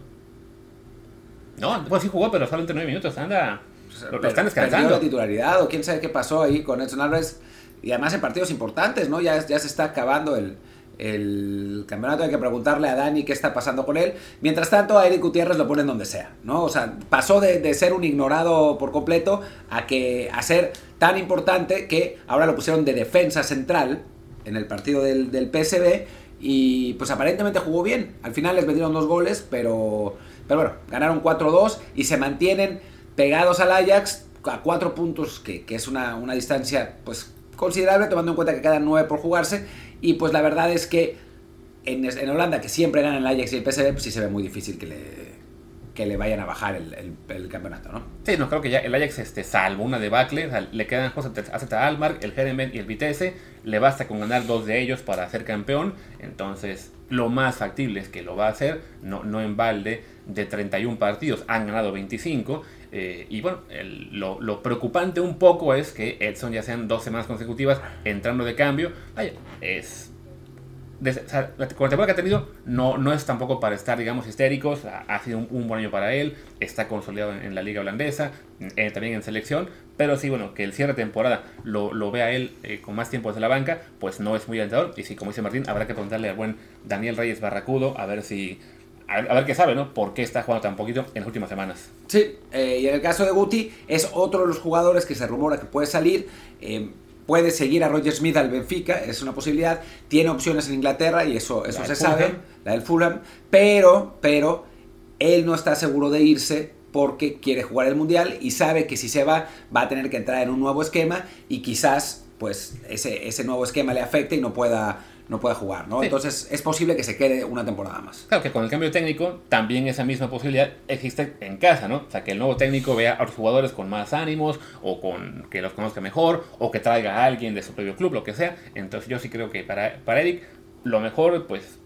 No, 1.58 1.84
pues 1.88 2.02
sí 2.02 2.08
jugó, 2.08 2.32
pero 2.32 2.46
solamente 2.46 2.74
9 2.74 2.88
minutos. 2.88 3.16
Anda. 3.16 3.62
Lo, 4.10 4.26
están 4.26 4.46
descansando. 4.46 4.90
la 4.90 4.98
titularidad 4.98 5.62
o 5.62 5.68
quién 5.68 5.84
sabe 5.84 6.00
qué 6.00 6.08
pasó 6.08 6.42
ahí 6.42 6.64
con 6.64 6.80
Edson 6.80 7.00
Álvarez. 7.00 7.40
Y 7.82 7.92
además 7.92 8.14
en 8.14 8.20
partidos 8.20 8.50
importantes, 8.50 9.08
¿no? 9.08 9.20
Ya, 9.20 9.46
ya 9.46 9.58
se 9.58 9.66
está 9.66 9.84
acabando 9.84 10.36
el, 10.36 10.56
el 10.98 11.84
campeonato. 11.86 12.22
Hay 12.22 12.30
que 12.30 12.38
preguntarle 12.38 12.88
a 12.88 12.94
Dani 12.94 13.24
qué 13.24 13.32
está 13.32 13.54
pasando 13.54 13.86
con 13.86 13.96
él. 13.96 14.14
Mientras 14.40 14.70
tanto, 14.70 14.98
a 14.98 15.06
Eric 15.06 15.22
Gutiérrez 15.22 15.56
lo 15.56 15.66
ponen 15.66 15.86
donde 15.86 16.04
sea, 16.04 16.34
¿no? 16.44 16.62
O 16.62 16.68
sea, 16.68 16.98
pasó 17.08 17.40
de, 17.40 17.60
de, 17.60 17.74
ser 17.74 17.92
un 17.92 18.04
ignorado 18.04 18.76
por 18.78 18.92
completo 18.92 19.40
a, 19.70 19.86
que, 19.86 20.30
a 20.32 20.42
ser 20.42 20.72
tan 20.98 21.16
importante 21.18 21.88
que 21.88 22.18
ahora 22.26 22.46
lo 22.46 22.54
pusieron 22.54 22.84
de 22.84 22.92
defensa 22.92 23.42
central 23.42 24.02
en 24.44 24.56
el 24.56 24.66
partido 24.66 25.02
del, 25.02 25.30
del 25.30 25.50
PSB. 25.50 26.06
Y 26.40 26.94
pues 26.94 27.10
aparentemente 27.10 27.58
jugó 27.58 27.82
bien. 27.82 28.16
Al 28.22 28.32
final 28.32 28.56
les 28.56 28.66
metieron 28.66 28.92
dos 28.92 29.06
goles, 29.06 29.46
pero, 29.50 30.16
pero 30.48 30.60
bueno, 30.60 30.76
ganaron 30.90 31.22
4-2 31.22 31.78
y 31.94 32.04
se 32.04 32.16
mantienen 32.16 32.80
pegados 33.14 33.60
al 33.60 33.72
Ajax 33.72 34.26
a 34.44 34.62
cuatro 34.62 34.94
puntos, 34.94 35.40
que, 35.40 35.64
que 35.64 35.74
es 35.74 35.86
una, 35.86 36.16
una, 36.16 36.32
distancia 36.32 36.96
pues 37.04 37.30
considerable, 37.60 38.06
tomando 38.06 38.32
en 38.32 38.36
cuenta 38.36 38.54
que 38.54 38.62
quedan 38.62 38.86
nueve 38.86 39.06
por 39.06 39.20
jugarse. 39.20 39.66
Y 40.00 40.14
pues 40.14 40.32
la 40.32 40.40
verdad 40.40 40.72
es 40.72 40.86
que 40.86 41.18
en, 41.84 42.06
en 42.06 42.30
Holanda, 42.30 42.62
que 42.62 42.70
siempre 42.70 43.02
ganan 43.02 43.18
el 43.18 43.26
Ajax 43.26 43.52
y 43.52 43.56
el 43.58 43.70
PSV, 43.70 43.92
pues 43.92 44.02
sí 44.02 44.10
se 44.10 44.20
ve 44.20 44.28
muy 44.28 44.42
difícil 44.42 44.78
que 44.78 44.86
le, 44.86 44.96
que 45.94 46.06
le 46.06 46.16
vayan 46.16 46.40
a 46.40 46.46
bajar 46.46 46.76
el, 46.76 47.48
campeonato, 47.48 47.92
¿no? 47.92 48.02
Sí, 48.24 48.38
no 48.38 48.48
creo 48.48 48.62
que 48.62 48.70
ya 48.70 48.78
el 48.78 48.94
Ajax, 48.94 49.18
este, 49.18 49.44
salvo 49.44 49.84
una 49.84 49.98
debacle, 49.98 50.50
le 50.72 50.86
quedan 50.86 51.12
cosas 51.12 51.32
hasta 51.52 51.86
Almar, 51.86 52.16
el 52.22 52.32
Herenveen 52.34 52.70
y 52.72 52.78
el 52.78 52.86
Vitesse, 52.86 53.34
le 53.62 53.78
basta 53.78 54.08
con 54.08 54.20
ganar 54.20 54.46
dos 54.46 54.64
de 54.64 54.80
ellos 54.80 55.02
para 55.02 55.28
ser 55.28 55.44
campeón, 55.44 55.92
entonces 56.18 56.92
lo 57.10 57.28
más 57.28 57.56
factible 57.56 58.00
es 58.00 58.08
que 58.08 58.22
lo 58.22 58.36
va 58.36 58.46
a 58.46 58.50
hacer, 58.52 58.80
no, 59.02 59.22
no 59.22 59.42
en 59.42 59.58
balde 59.58 60.02
de 60.26 60.46
31 60.46 60.98
partidos, 60.98 61.44
han 61.46 61.66
ganado 61.66 61.92
25, 61.92 62.62
eh, 62.92 63.26
y 63.28 63.40
bueno, 63.40 63.60
lo, 64.12 64.62
preocupante 64.62 65.20
un 65.20 65.38
poco 65.38 65.74
es 65.74 65.92
que 65.92 66.16
Edson 66.20 66.52
ya 66.52 66.62
sean 66.62 66.88
dos 66.88 67.04
semanas 67.04 67.26
consecutivas 67.26 67.80
entrando 68.04 68.44
de 68.44 68.54
cambio. 68.54 68.92
Vaya, 69.14 69.32
es. 69.60 70.12
La, 71.00 71.14
con 71.14 71.24
la 71.58 71.66
temporada 71.66 72.06
que 72.06 72.12
ha 72.12 72.16
tenido, 72.16 72.50
no, 72.66 72.98
no 72.98 73.14
es 73.14 73.24
tampoco 73.24 73.58
para 73.58 73.74
estar, 73.74 73.96
digamos, 73.96 74.26
histéricos. 74.26 74.84
Ha, 74.84 75.18
sido 75.20 75.38
un, 75.38 75.66
buen 75.66 75.80
año 75.80 75.90
para 75.90 76.12
él. 76.12 76.36
Está 76.58 76.88
consolidado 76.88 77.32
en, 77.32 77.42
en 77.42 77.54
la 77.54 77.62
liga 77.62 77.80
holandesa, 77.80 78.32
eh, 78.76 78.90
también 78.90 79.14
en 79.14 79.22
selección. 79.22 79.70
Pero 79.96 80.16
sí, 80.16 80.30
bueno, 80.30 80.54
que 80.54 80.64
el 80.64 80.72
cierre 80.72 80.94
de 80.94 81.02
temporada 81.02 81.44
lo, 81.62 81.92
lo 81.92 82.10
vea 82.10 82.32
él 82.32 82.52
eh, 82.62 82.80
con 82.80 82.94
más 82.94 83.10
tiempo 83.10 83.28
desde 83.28 83.40
la 83.40 83.48
banca, 83.48 83.82
pues 83.98 84.18
no 84.18 84.36
es 84.36 84.48
muy 84.48 84.58
alentador. 84.58 84.92
Y 84.96 85.04
sí, 85.04 85.14
como 85.14 85.30
dice 85.30 85.42
Martín, 85.42 85.64
habrá 85.68 85.86
que 85.86 85.94
preguntarle 85.94 86.28
al 86.28 86.36
buen 86.36 86.56
Daniel 86.86 87.16
Reyes 87.16 87.40
Barracudo 87.40 87.98
a 87.98 88.06
ver 88.06 88.22
si 88.22 88.58
a 89.10 89.34
ver, 89.34 89.44
qué 89.44 89.56
sabe, 89.56 89.74
¿no? 89.74 89.92
¿Por 89.92 90.14
qué 90.14 90.22
está 90.22 90.44
jugando 90.44 90.62
tan 90.62 90.76
poquito 90.76 91.04
en 91.14 91.22
las 91.22 91.26
últimas 91.26 91.48
semanas? 91.48 91.90
Sí, 92.06 92.36
eh, 92.52 92.78
y 92.80 92.86
en 92.86 92.94
el 92.94 93.00
caso 93.00 93.24
de 93.24 93.32
Guti, 93.32 93.72
es 93.88 94.08
otro 94.12 94.42
de 94.42 94.46
los 94.46 94.60
jugadores 94.60 95.04
que 95.04 95.16
se 95.16 95.26
rumora 95.26 95.58
que 95.58 95.66
puede 95.66 95.88
salir. 95.88 96.28
Eh, 96.60 96.90
puede 97.26 97.50
seguir 97.50 97.82
a 97.82 97.88
Roger 97.88 98.12
Smith 98.12 98.36
al 98.36 98.50
Benfica, 98.50 98.94
es 99.04 99.20
una 99.20 99.34
posibilidad. 99.34 99.80
Tiene 100.06 100.30
opciones 100.30 100.68
en 100.68 100.74
Inglaterra 100.74 101.24
y 101.24 101.36
eso, 101.36 101.64
eso 101.64 101.84
se 101.84 101.96
Fulham. 101.96 102.12
sabe, 102.12 102.34
la 102.64 102.72
del 102.72 102.82
Fulham. 102.82 103.20
Pero, 103.50 104.16
pero, 104.20 104.64
él 105.18 105.44
no 105.44 105.54
está 105.54 105.74
seguro 105.74 106.10
de 106.10 106.22
irse 106.22 106.72
porque 106.92 107.40
quiere 107.40 107.64
jugar 107.64 107.88
el 107.88 107.96
Mundial 107.96 108.38
y 108.40 108.52
sabe 108.52 108.86
que 108.86 108.96
si 108.96 109.08
se 109.08 109.24
va, 109.24 109.48
va 109.74 109.82
a 109.82 109.88
tener 109.88 110.08
que 110.08 110.18
entrar 110.18 110.42
en 110.42 110.50
un 110.50 110.60
nuevo 110.60 110.82
esquema 110.82 111.24
y 111.48 111.62
quizás, 111.62 112.24
pues, 112.38 112.78
ese, 112.88 113.26
ese 113.26 113.42
nuevo 113.44 113.64
esquema 113.64 113.92
le 113.92 114.00
afecte 114.00 114.36
y 114.36 114.40
no 114.40 114.52
pueda 114.52 115.04
no 115.30 115.38
pueda 115.38 115.54
jugar, 115.54 115.86
¿no? 115.86 116.00
Sí. 116.00 116.06
Entonces 116.06 116.48
es 116.50 116.60
posible 116.60 116.96
que 116.96 117.04
se 117.04 117.16
quede 117.16 117.44
una 117.44 117.64
temporada 117.64 118.00
más. 118.00 118.26
Claro 118.28 118.42
que 118.42 118.50
con 118.50 118.64
el 118.64 118.68
cambio 118.68 118.90
técnico 118.90 119.40
también 119.48 119.86
esa 119.86 120.04
misma 120.04 120.28
posibilidad 120.28 120.72
existe 120.88 121.34
en 121.40 121.56
casa, 121.56 121.86
¿no? 121.86 122.04
O 122.08 122.10
sea, 122.10 122.24
que 122.24 122.32
el 122.32 122.38
nuevo 122.38 122.56
técnico 122.56 122.96
vea 122.96 123.12
a 123.12 123.24
los 123.24 123.34
jugadores 123.34 123.70
con 123.70 123.88
más 123.88 124.12
ánimos 124.12 124.58
o 124.82 125.00
con 125.00 125.46
que 125.48 125.62
los 125.62 125.72
conozca 125.72 126.00
mejor 126.00 126.44
o 126.58 126.72
que 126.72 126.80
traiga 126.80 127.18
a 127.18 127.24
alguien 127.26 127.54
de 127.54 127.62
su 127.62 127.72
propio 127.72 127.94
club, 127.94 128.12
lo 128.12 128.24
que 128.24 128.34
sea. 128.34 128.56
Entonces 128.74 129.08
yo 129.08 129.20
sí 129.20 129.28
creo 129.28 129.50
que 129.50 129.62
para, 129.62 130.00
para 130.04 130.20
Eric 130.20 130.42
lo 130.82 130.98
mejor, 130.98 131.46
pues, 131.46 131.78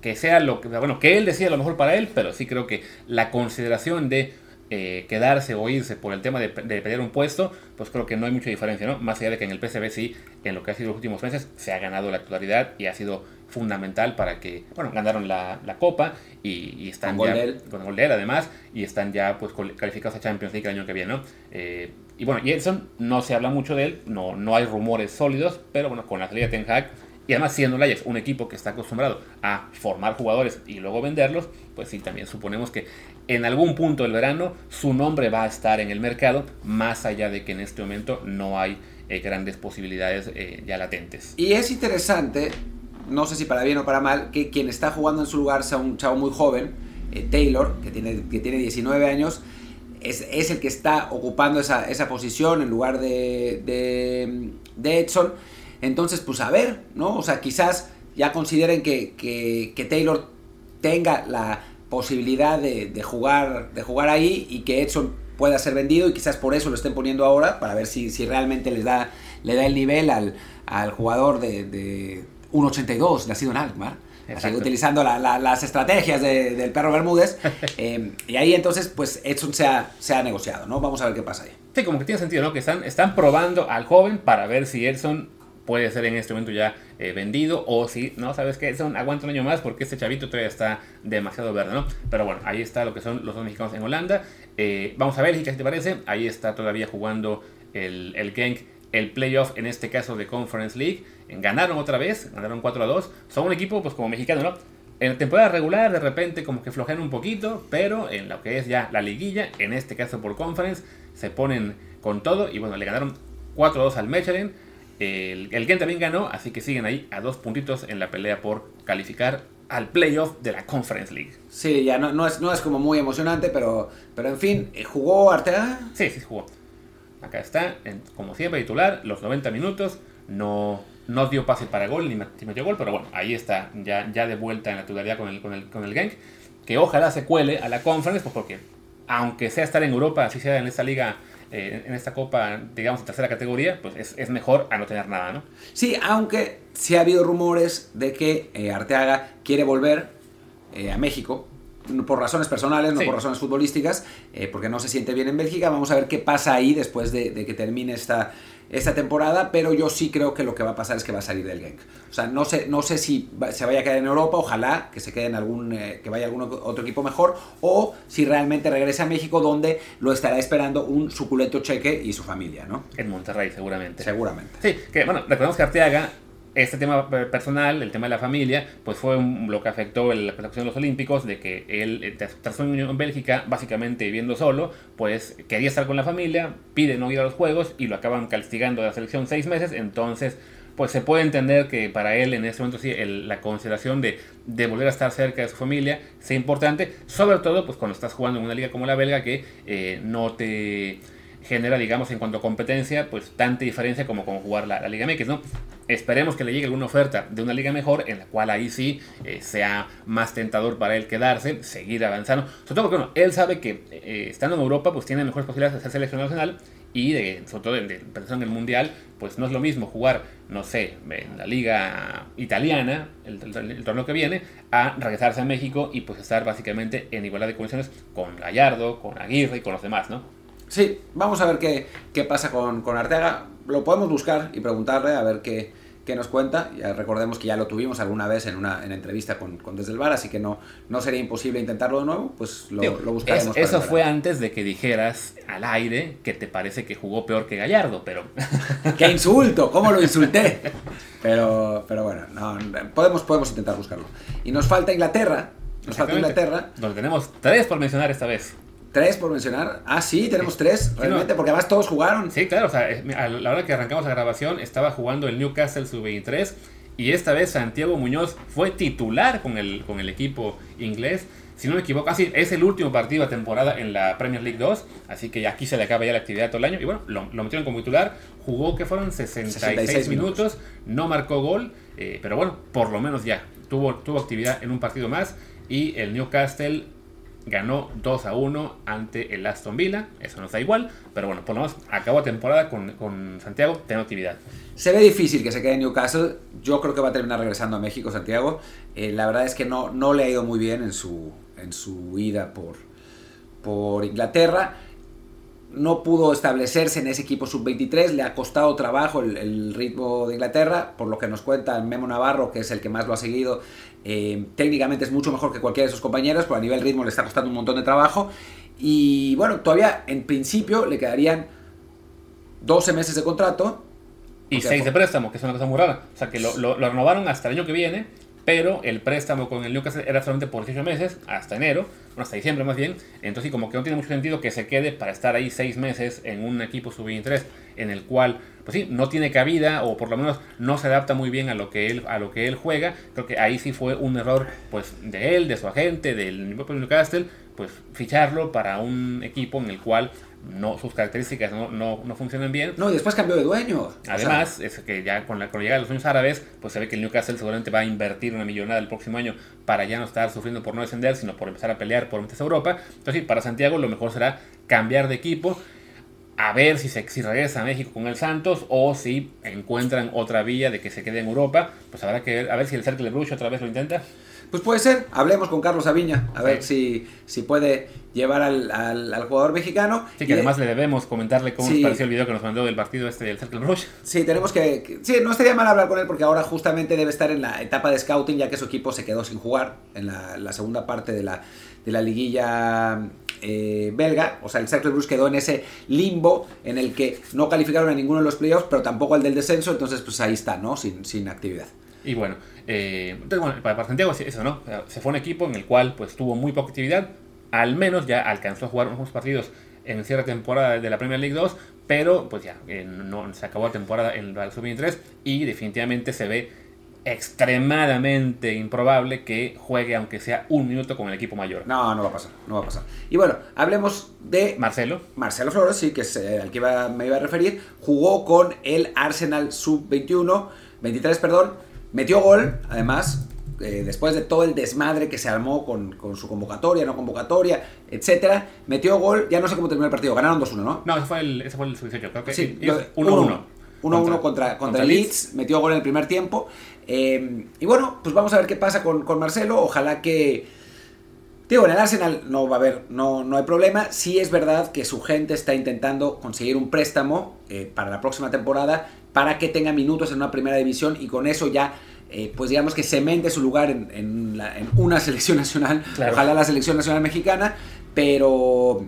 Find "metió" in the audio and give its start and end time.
132.46-132.64, 431.92-432.20, 438.66-438.98, 445.34-445.58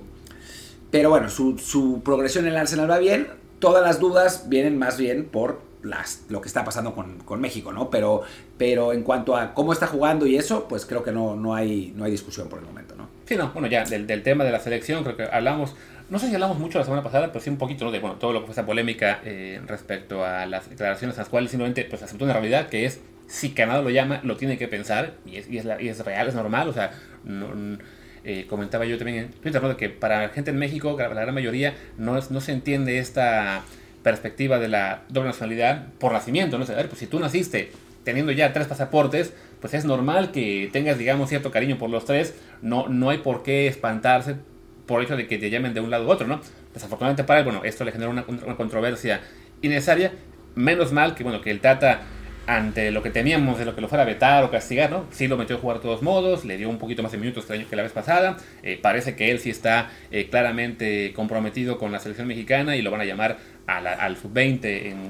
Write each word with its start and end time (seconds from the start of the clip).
pero 0.90 1.10
bueno, 1.10 1.28
su, 1.28 1.58
su 1.58 2.02
progresión 2.02 2.46
en 2.46 2.52
el 2.52 2.58
Arsenal 2.58 2.90
va 2.90 2.98
bien. 2.98 3.28
Todas 3.58 3.82
las 3.82 4.00
dudas 4.00 4.48
vienen 4.48 4.78
más 4.78 4.98
bien 4.98 5.24
por 5.26 5.60
lo 6.28 6.40
que 6.40 6.48
está 6.48 6.64
pasando 6.64 6.94
con, 6.94 7.40
México, 7.40 7.72
¿no? 7.72 7.90
Pero, 7.90 8.22
pero 8.56 8.92
en 8.92 9.02
cuanto 9.02 9.36
a 9.36 9.52
cómo 9.54 9.72
está 9.72 9.86
jugando 9.86 10.26
y 10.26 10.36
eso, 10.36 10.66
pues 10.68 10.86
creo 10.86 11.02
que 11.02 11.12
no, 11.12 11.36
no, 11.36 11.54
hay, 11.54 11.92
no 11.96 12.04
hay 12.04 12.10
discusión 12.10 12.48
por 12.48 12.58
el 12.58 12.64
momento, 12.64 12.94
¿no? 12.96 13.08
Sí, 13.26 13.36
no, 13.36 13.50
bueno, 13.52 13.68
ya 13.68 13.84
del, 13.84 14.22
tema 14.22 14.44
de 14.44 14.52
la 14.52 14.60
selección, 14.60 15.04
creo 15.04 15.16
que 15.16 15.24
hablamos, 15.24 15.74
no 16.10 16.18
sé 16.18 16.28
si 16.28 16.34
hablamos 16.34 16.58
mucho 16.58 16.78
la 16.78 16.84
semana 16.84 17.02
pasada, 17.02 17.28
pero 17.28 17.40
sí 17.40 17.50
un 17.50 17.56
poquito. 17.56 17.90
De, 17.90 17.98
bueno, 17.98 18.16
todo 18.16 18.32
lo 18.32 18.40
que 18.40 18.46
fue 18.46 18.52
esa 18.52 18.66
polémica 18.66 19.20
eh, 19.24 19.60
respecto 19.66 20.24
a 20.24 20.46
las 20.46 20.68
declaraciones 20.68 21.16
en 21.16 21.20
las 21.20 21.28
cuales 21.28 21.50
simplemente, 21.50 21.84
pues, 21.84 22.02
aceptó 22.02 22.24
una 22.24 22.34
realidad 22.34 22.68
que 22.68 22.84
es, 22.84 23.00
si 23.26 23.50
Canadá 23.50 23.82
lo 23.82 23.90
llama, 23.90 24.20
lo 24.22 24.36
tiene 24.36 24.58
que 24.58 24.68
pensar, 24.68 25.14
y 25.24 25.36
es, 25.36 25.48
y 25.48 25.58
es, 25.58 25.66
y 25.80 25.88
es 25.88 26.04
real, 26.04 26.28
es 26.28 26.34
normal, 26.34 26.68
o 26.68 26.72
sea, 26.72 26.92
eh, 28.24 28.46
comentaba 28.48 28.84
yo 28.84 28.98
también 28.98 29.18
en 29.18 29.28
Twitter, 29.30 29.62
¿no? 29.62 29.68
De 29.70 29.76
que 29.76 29.88
para 29.88 30.22
la 30.22 30.28
gente 30.28 30.50
en 30.50 30.58
México, 30.58 30.94
la 30.98 31.08
gran 31.08 31.34
mayoría, 31.34 31.74
no, 31.96 32.18
es, 32.18 32.30
no 32.30 32.40
se 32.40 32.52
entiende 32.52 32.98
esta 32.98 33.62
perspectiva 34.02 34.58
de 34.58 34.68
la 34.68 35.04
doble 35.08 35.28
nacionalidad 35.28 35.86
por 35.98 36.12
nacimiento, 36.12 36.58
¿no? 36.58 36.64
A 36.64 36.68
ver, 36.68 36.88
pues 36.88 36.98
si 36.98 37.06
tú 37.06 37.18
naciste 37.18 37.72
teniendo 38.04 38.32
ya 38.32 38.52
tres 38.52 38.66
pasaportes, 38.66 39.32
pues 39.60 39.72
es 39.72 39.86
normal 39.86 40.30
que 40.30 40.68
tengas, 40.70 40.98
digamos, 40.98 41.30
cierto 41.30 41.50
cariño 41.50 41.78
por 41.78 41.88
los 41.88 42.04
tres, 42.04 42.34
no, 42.60 42.88
no 42.88 43.08
hay 43.08 43.18
por 43.18 43.42
qué 43.42 43.66
espantarse 43.66 44.36
por 44.86 45.00
el 45.00 45.06
hecho 45.06 45.16
de 45.16 45.26
que 45.26 45.38
te 45.38 45.50
llamen 45.50 45.74
de 45.74 45.80
un 45.80 45.90
lado 45.90 46.06
u 46.06 46.10
otro, 46.10 46.26
¿no? 46.26 46.40
Desafortunadamente 46.72 47.24
para 47.24 47.40
él, 47.40 47.44
bueno, 47.44 47.62
esto 47.64 47.84
le 47.84 47.92
genera 47.92 48.10
una, 48.10 48.24
una 48.26 48.56
controversia 48.56 49.20
innecesaria, 49.62 50.12
menos 50.54 50.92
mal 50.92 51.14
que, 51.14 51.24
bueno, 51.24 51.40
que 51.40 51.50
el 51.50 51.60
Tata 51.60 52.02
ante 52.46 52.90
lo 52.90 53.02
que 53.02 53.10
temíamos 53.10 53.58
de 53.58 53.64
lo 53.64 53.74
que 53.74 53.80
lo 53.80 53.88
fuera 53.88 54.02
a 54.02 54.06
vetar 54.06 54.44
o 54.44 54.50
castigar, 54.50 54.90
¿no? 54.90 55.06
Sí 55.10 55.28
lo 55.28 55.36
metió 55.36 55.56
a 55.56 55.58
jugar 55.58 55.78
de 55.78 55.82
todos 55.82 56.02
modos, 56.02 56.44
le 56.44 56.56
dio 56.56 56.68
un 56.68 56.78
poquito 56.78 57.02
más 57.02 57.12
de 57.12 57.18
minutos 57.18 57.46
que 57.46 57.76
la 57.76 57.82
vez 57.82 57.92
pasada, 57.92 58.36
eh, 58.62 58.78
parece 58.80 59.16
que 59.16 59.30
él 59.30 59.38
sí 59.38 59.50
está 59.50 59.90
eh, 60.10 60.28
claramente 60.28 61.12
comprometido 61.14 61.78
con 61.78 61.92
la 61.92 62.00
selección 62.00 62.28
mexicana 62.28 62.76
y 62.76 62.82
lo 62.82 62.90
van 62.90 63.00
a 63.00 63.04
llamar 63.04 63.38
al 63.66 64.16
sub-20 64.18 64.64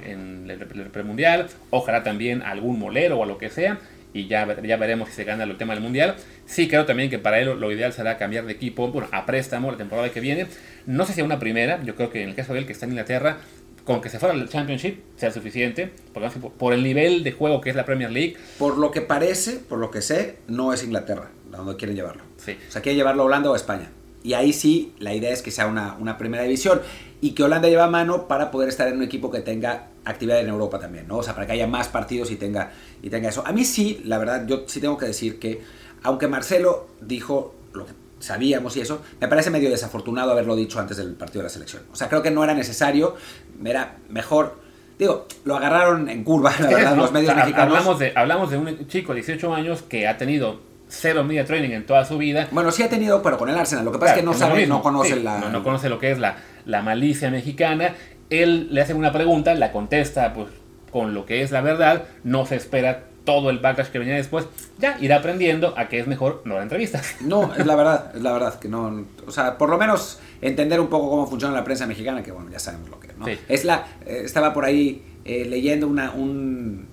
en, 0.06 0.48
el, 0.48 0.90
premundial, 0.90 1.48
ojalá 1.70 2.04
también 2.04 2.42
algún 2.42 2.78
molero 2.78 3.18
o 3.18 3.24
a 3.24 3.26
lo 3.26 3.36
que 3.36 3.50
sea, 3.50 3.78
y 4.14 4.28
ya, 4.28 4.62
ya 4.62 4.76
veremos 4.78 5.10
si 5.10 5.16
se 5.16 5.24
gana 5.24 5.44
el 5.44 5.56
tema 5.58 5.74
del 5.74 5.82
mundial. 5.82 6.14
Sí 6.46 6.68
creo 6.68 6.86
también 6.86 7.10
que 7.10 7.18
para 7.18 7.40
él 7.40 7.58
lo 7.58 7.70
ideal 7.70 7.92
será 7.92 8.16
cambiar 8.16 8.46
de 8.46 8.52
equipo, 8.52 8.88
bueno, 8.88 9.08
a 9.12 9.26
préstamo 9.26 9.70
la 9.70 9.76
temporada 9.76 10.10
que 10.10 10.20
viene, 10.20 10.46
no 10.86 11.04
sé 11.04 11.12
si 11.12 11.20
a 11.20 11.24
una 11.24 11.38
primera, 11.38 11.82
yo 11.82 11.96
creo 11.96 12.10
que 12.10 12.22
en 12.22 12.30
el 12.30 12.34
caso 12.34 12.54
de 12.54 12.60
él 12.60 12.66
que 12.66 12.72
está 12.72 12.86
en 12.86 12.92
Inglaterra, 12.92 13.38
con 13.84 14.00
que 14.00 14.08
se 14.08 14.18
fuera 14.18 14.34
al 14.34 14.48
Championship 14.48 15.00
sea 15.16 15.30
suficiente, 15.30 15.92
por, 16.12 16.30
por 16.52 16.72
el 16.72 16.82
nivel 16.82 17.22
de 17.22 17.32
juego 17.32 17.60
que 17.60 17.70
es 17.70 17.76
la 17.76 17.84
Premier 17.84 18.10
League. 18.10 18.36
Por 18.58 18.78
lo 18.78 18.90
que 18.90 19.02
parece, 19.02 19.58
por 19.58 19.78
lo 19.78 19.90
que 19.90 20.00
sé, 20.00 20.36
no 20.46 20.72
es 20.72 20.82
Inglaterra, 20.84 21.30
donde 21.50 21.76
quieren 21.76 21.96
llevarlo. 21.96 22.22
Sí. 22.38 22.56
O 22.66 22.70
sea, 22.70 22.80
quieren 22.80 22.96
llevarlo 22.96 23.24
a 23.24 23.26
Holanda 23.26 23.50
o 23.50 23.52
a 23.52 23.56
España. 23.56 23.90
Y 24.22 24.32
ahí 24.32 24.54
sí, 24.54 24.94
la 25.00 25.12
idea 25.12 25.32
es 25.32 25.42
que 25.42 25.50
sea 25.50 25.66
una, 25.66 25.96
una 25.98 26.16
primera 26.16 26.44
división 26.44 26.80
y 27.20 27.32
que 27.32 27.42
Holanda 27.42 27.68
lleve 27.68 27.82
a 27.82 27.88
mano 27.88 28.26
para 28.26 28.50
poder 28.50 28.70
estar 28.70 28.88
en 28.88 28.96
un 28.96 29.02
equipo 29.02 29.30
que 29.30 29.40
tenga 29.40 29.88
actividad 30.04 30.40
en 30.40 30.48
Europa 30.48 30.78
también, 30.78 31.08
¿no? 31.08 31.18
O 31.18 31.22
sea, 31.22 31.34
para 31.34 31.46
que 31.46 31.52
haya 31.52 31.66
más 31.66 31.88
partidos 31.88 32.30
y 32.30 32.36
tenga, 32.36 32.72
y 33.02 33.10
tenga 33.10 33.28
eso. 33.28 33.46
A 33.46 33.52
mí 33.52 33.64
sí, 33.64 34.02
la 34.04 34.18
verdad, 34.18 34.46
yo 34.46 34.64
sí 34.66 34.80
tengo 34.80 34.98
que 34.98 35.06
decir 35.06 35.38
que, 35.38 35.62
aunque 36.02 36.28
Marcelo 36.28 36.88
dijo 37.00 37.54
lo 37.72 37.86
que 37.86 37.92
sabíamos 38.18 38.76
y 38.76 38.80
eso, 38.80 39.02
me 39.20 39.28
parece 39.28 39.50
medio 39.50 39.70
desafortunado 39.70 40.32
haberlo 40.32 40.56
dicho 40.56 40.80
antes 40.80 40.96
del 40.96 41.14
partido 41.14 41.40
de 41.40 41.44
la 41.44 41.50
selección. 41.50 41.82
O 41.92 41.96
sea, 41.96 42.08
creo 42.08 42.22
que 42.22 42.30
no 42.30 42.42
era 42.44 42.54
necesario, 42.54 43.16
era 43.64 43.96
mejor... 44.08 44.62
Digo, 44.98 45.26
lo 45.44 45.56
agarraron 45.56 46.08
en 46.08 46.22
curva, 46.22 46.52
la 46.60 46.68
verdad, 46.68 46.96
los 46.96 47.12
medios 47.12 47.34
mexicanos. 47.34 47.76
Hablamos 47.76 47.98
de, 47.98 48.12
hablamos 48.14 48.50
de 48.50 48.58
un 48.58 48.86
chico 48.86 49.12
de 49.12 49.20
18 49.20 49.54
años 49.54 49.82
que 49.82 50.06
ha 50.06 50.16
tenido 50.16 50.60
cero 50.88 51.24
media 51.24 51.44
training 51.44 51.70
en 51.70 51.86
toda 51.86 52.04
su 52.04 52.16
vida. 52.16 52.48
Bueno, 52.52 52.70
sí 52.70 52.82
ha 52.82 52.88
tenido, 52.88 53.20
pero 53.22 53.36
con 53.36 53.48
el 53.48 53.58
Arsenal. 53.58 53.84
Lo 53.84 53.92
que 53.92 53.98
pasa 53.98 54.12
es 54.12 54.20
que 54.20 54.24
no 54.24 54.34
sabe, 54.34 54.66
no 54.66 54.82
conoce 54.82 55.16
la... 55.16 55.38
No, 55.38 55.64
conoce 55.64 55.88
lo 55.88 55.98
que 55.98 56.12
es 56.12 56.18
la, 56.18 56.36
la 56.64 56.82
malicia 56.82 57.30
mexicana. 57.30 57.94
Él 58.42 58.68
le 58.70 58.80
hace 58.80 58.94
una 58.94 59.12
pregunta, 59.12 59.54
la 59.54 59.72
contesta 59.72 60.32
pues 60.32 60.48
con 60.90 61.12
lo 61.12 61.26
que 61.26 61.42
es 61.42 61.50
la 61.50 61.60
verdad, 61.60 62.04
no 62.22 62.46
se 62.46 62.56
espera 62.56 63.04
todo 63.24 63.50
el 63.50 63.58
backlash 63.58 63.88
que 63.88 63.98
venía 63.98 64.14
después, 64.14 64.46
ya 64.78 64.96
irá 65.00 65.16
aprendiendo 65.16 65.74
a 65.76 65.88
que 65.88 65.98
es 65.98 66.06
mejor 66.06 66.42
no 66.44 66.54
la 66.56 66.62
entrevista. 66.62 67.00
No, 67.20 67.54
es 67.54 67.66
la 67.66 67.74
verdad, 67.74 68.12
es 68.14 68.22
la 68.22 68.32
verdad 68.32 68.58
que 68.58 68.68
no, 68.68 69.04
o 69.26 69.30
sea, 69.30 69.58
por 69.58 69.70
lo 69.70 69.78
menos 69.78 70.20
entender 70.40 70.78
un 70.78 70.88
poco 70.88 71.10
cómo 71.10 71.26
funciona 71.26 71.54
la 71.54 71.64
prensa 71.64 71.86
mexicana, 71.86 72.22
que 72.22 72.32
bueno, 72.32 72.50
ya 72.50 72.58
sabemos 72.58 72.90
lo 72.90 73.00
que 73.00 73.08
es, 73.08 73.18
¿no? 73.18 73.26
Es 73.48 73.64
la, 73.64 73.86
eh, 74.06 74.22
estaba 74.24 74.52
por 74.52 74.64
ahí 74.64 75.02
eh, 75.24 75.46
leyendo 75.46 75.88
una, 75.88 76.12
un, 76.12 76.86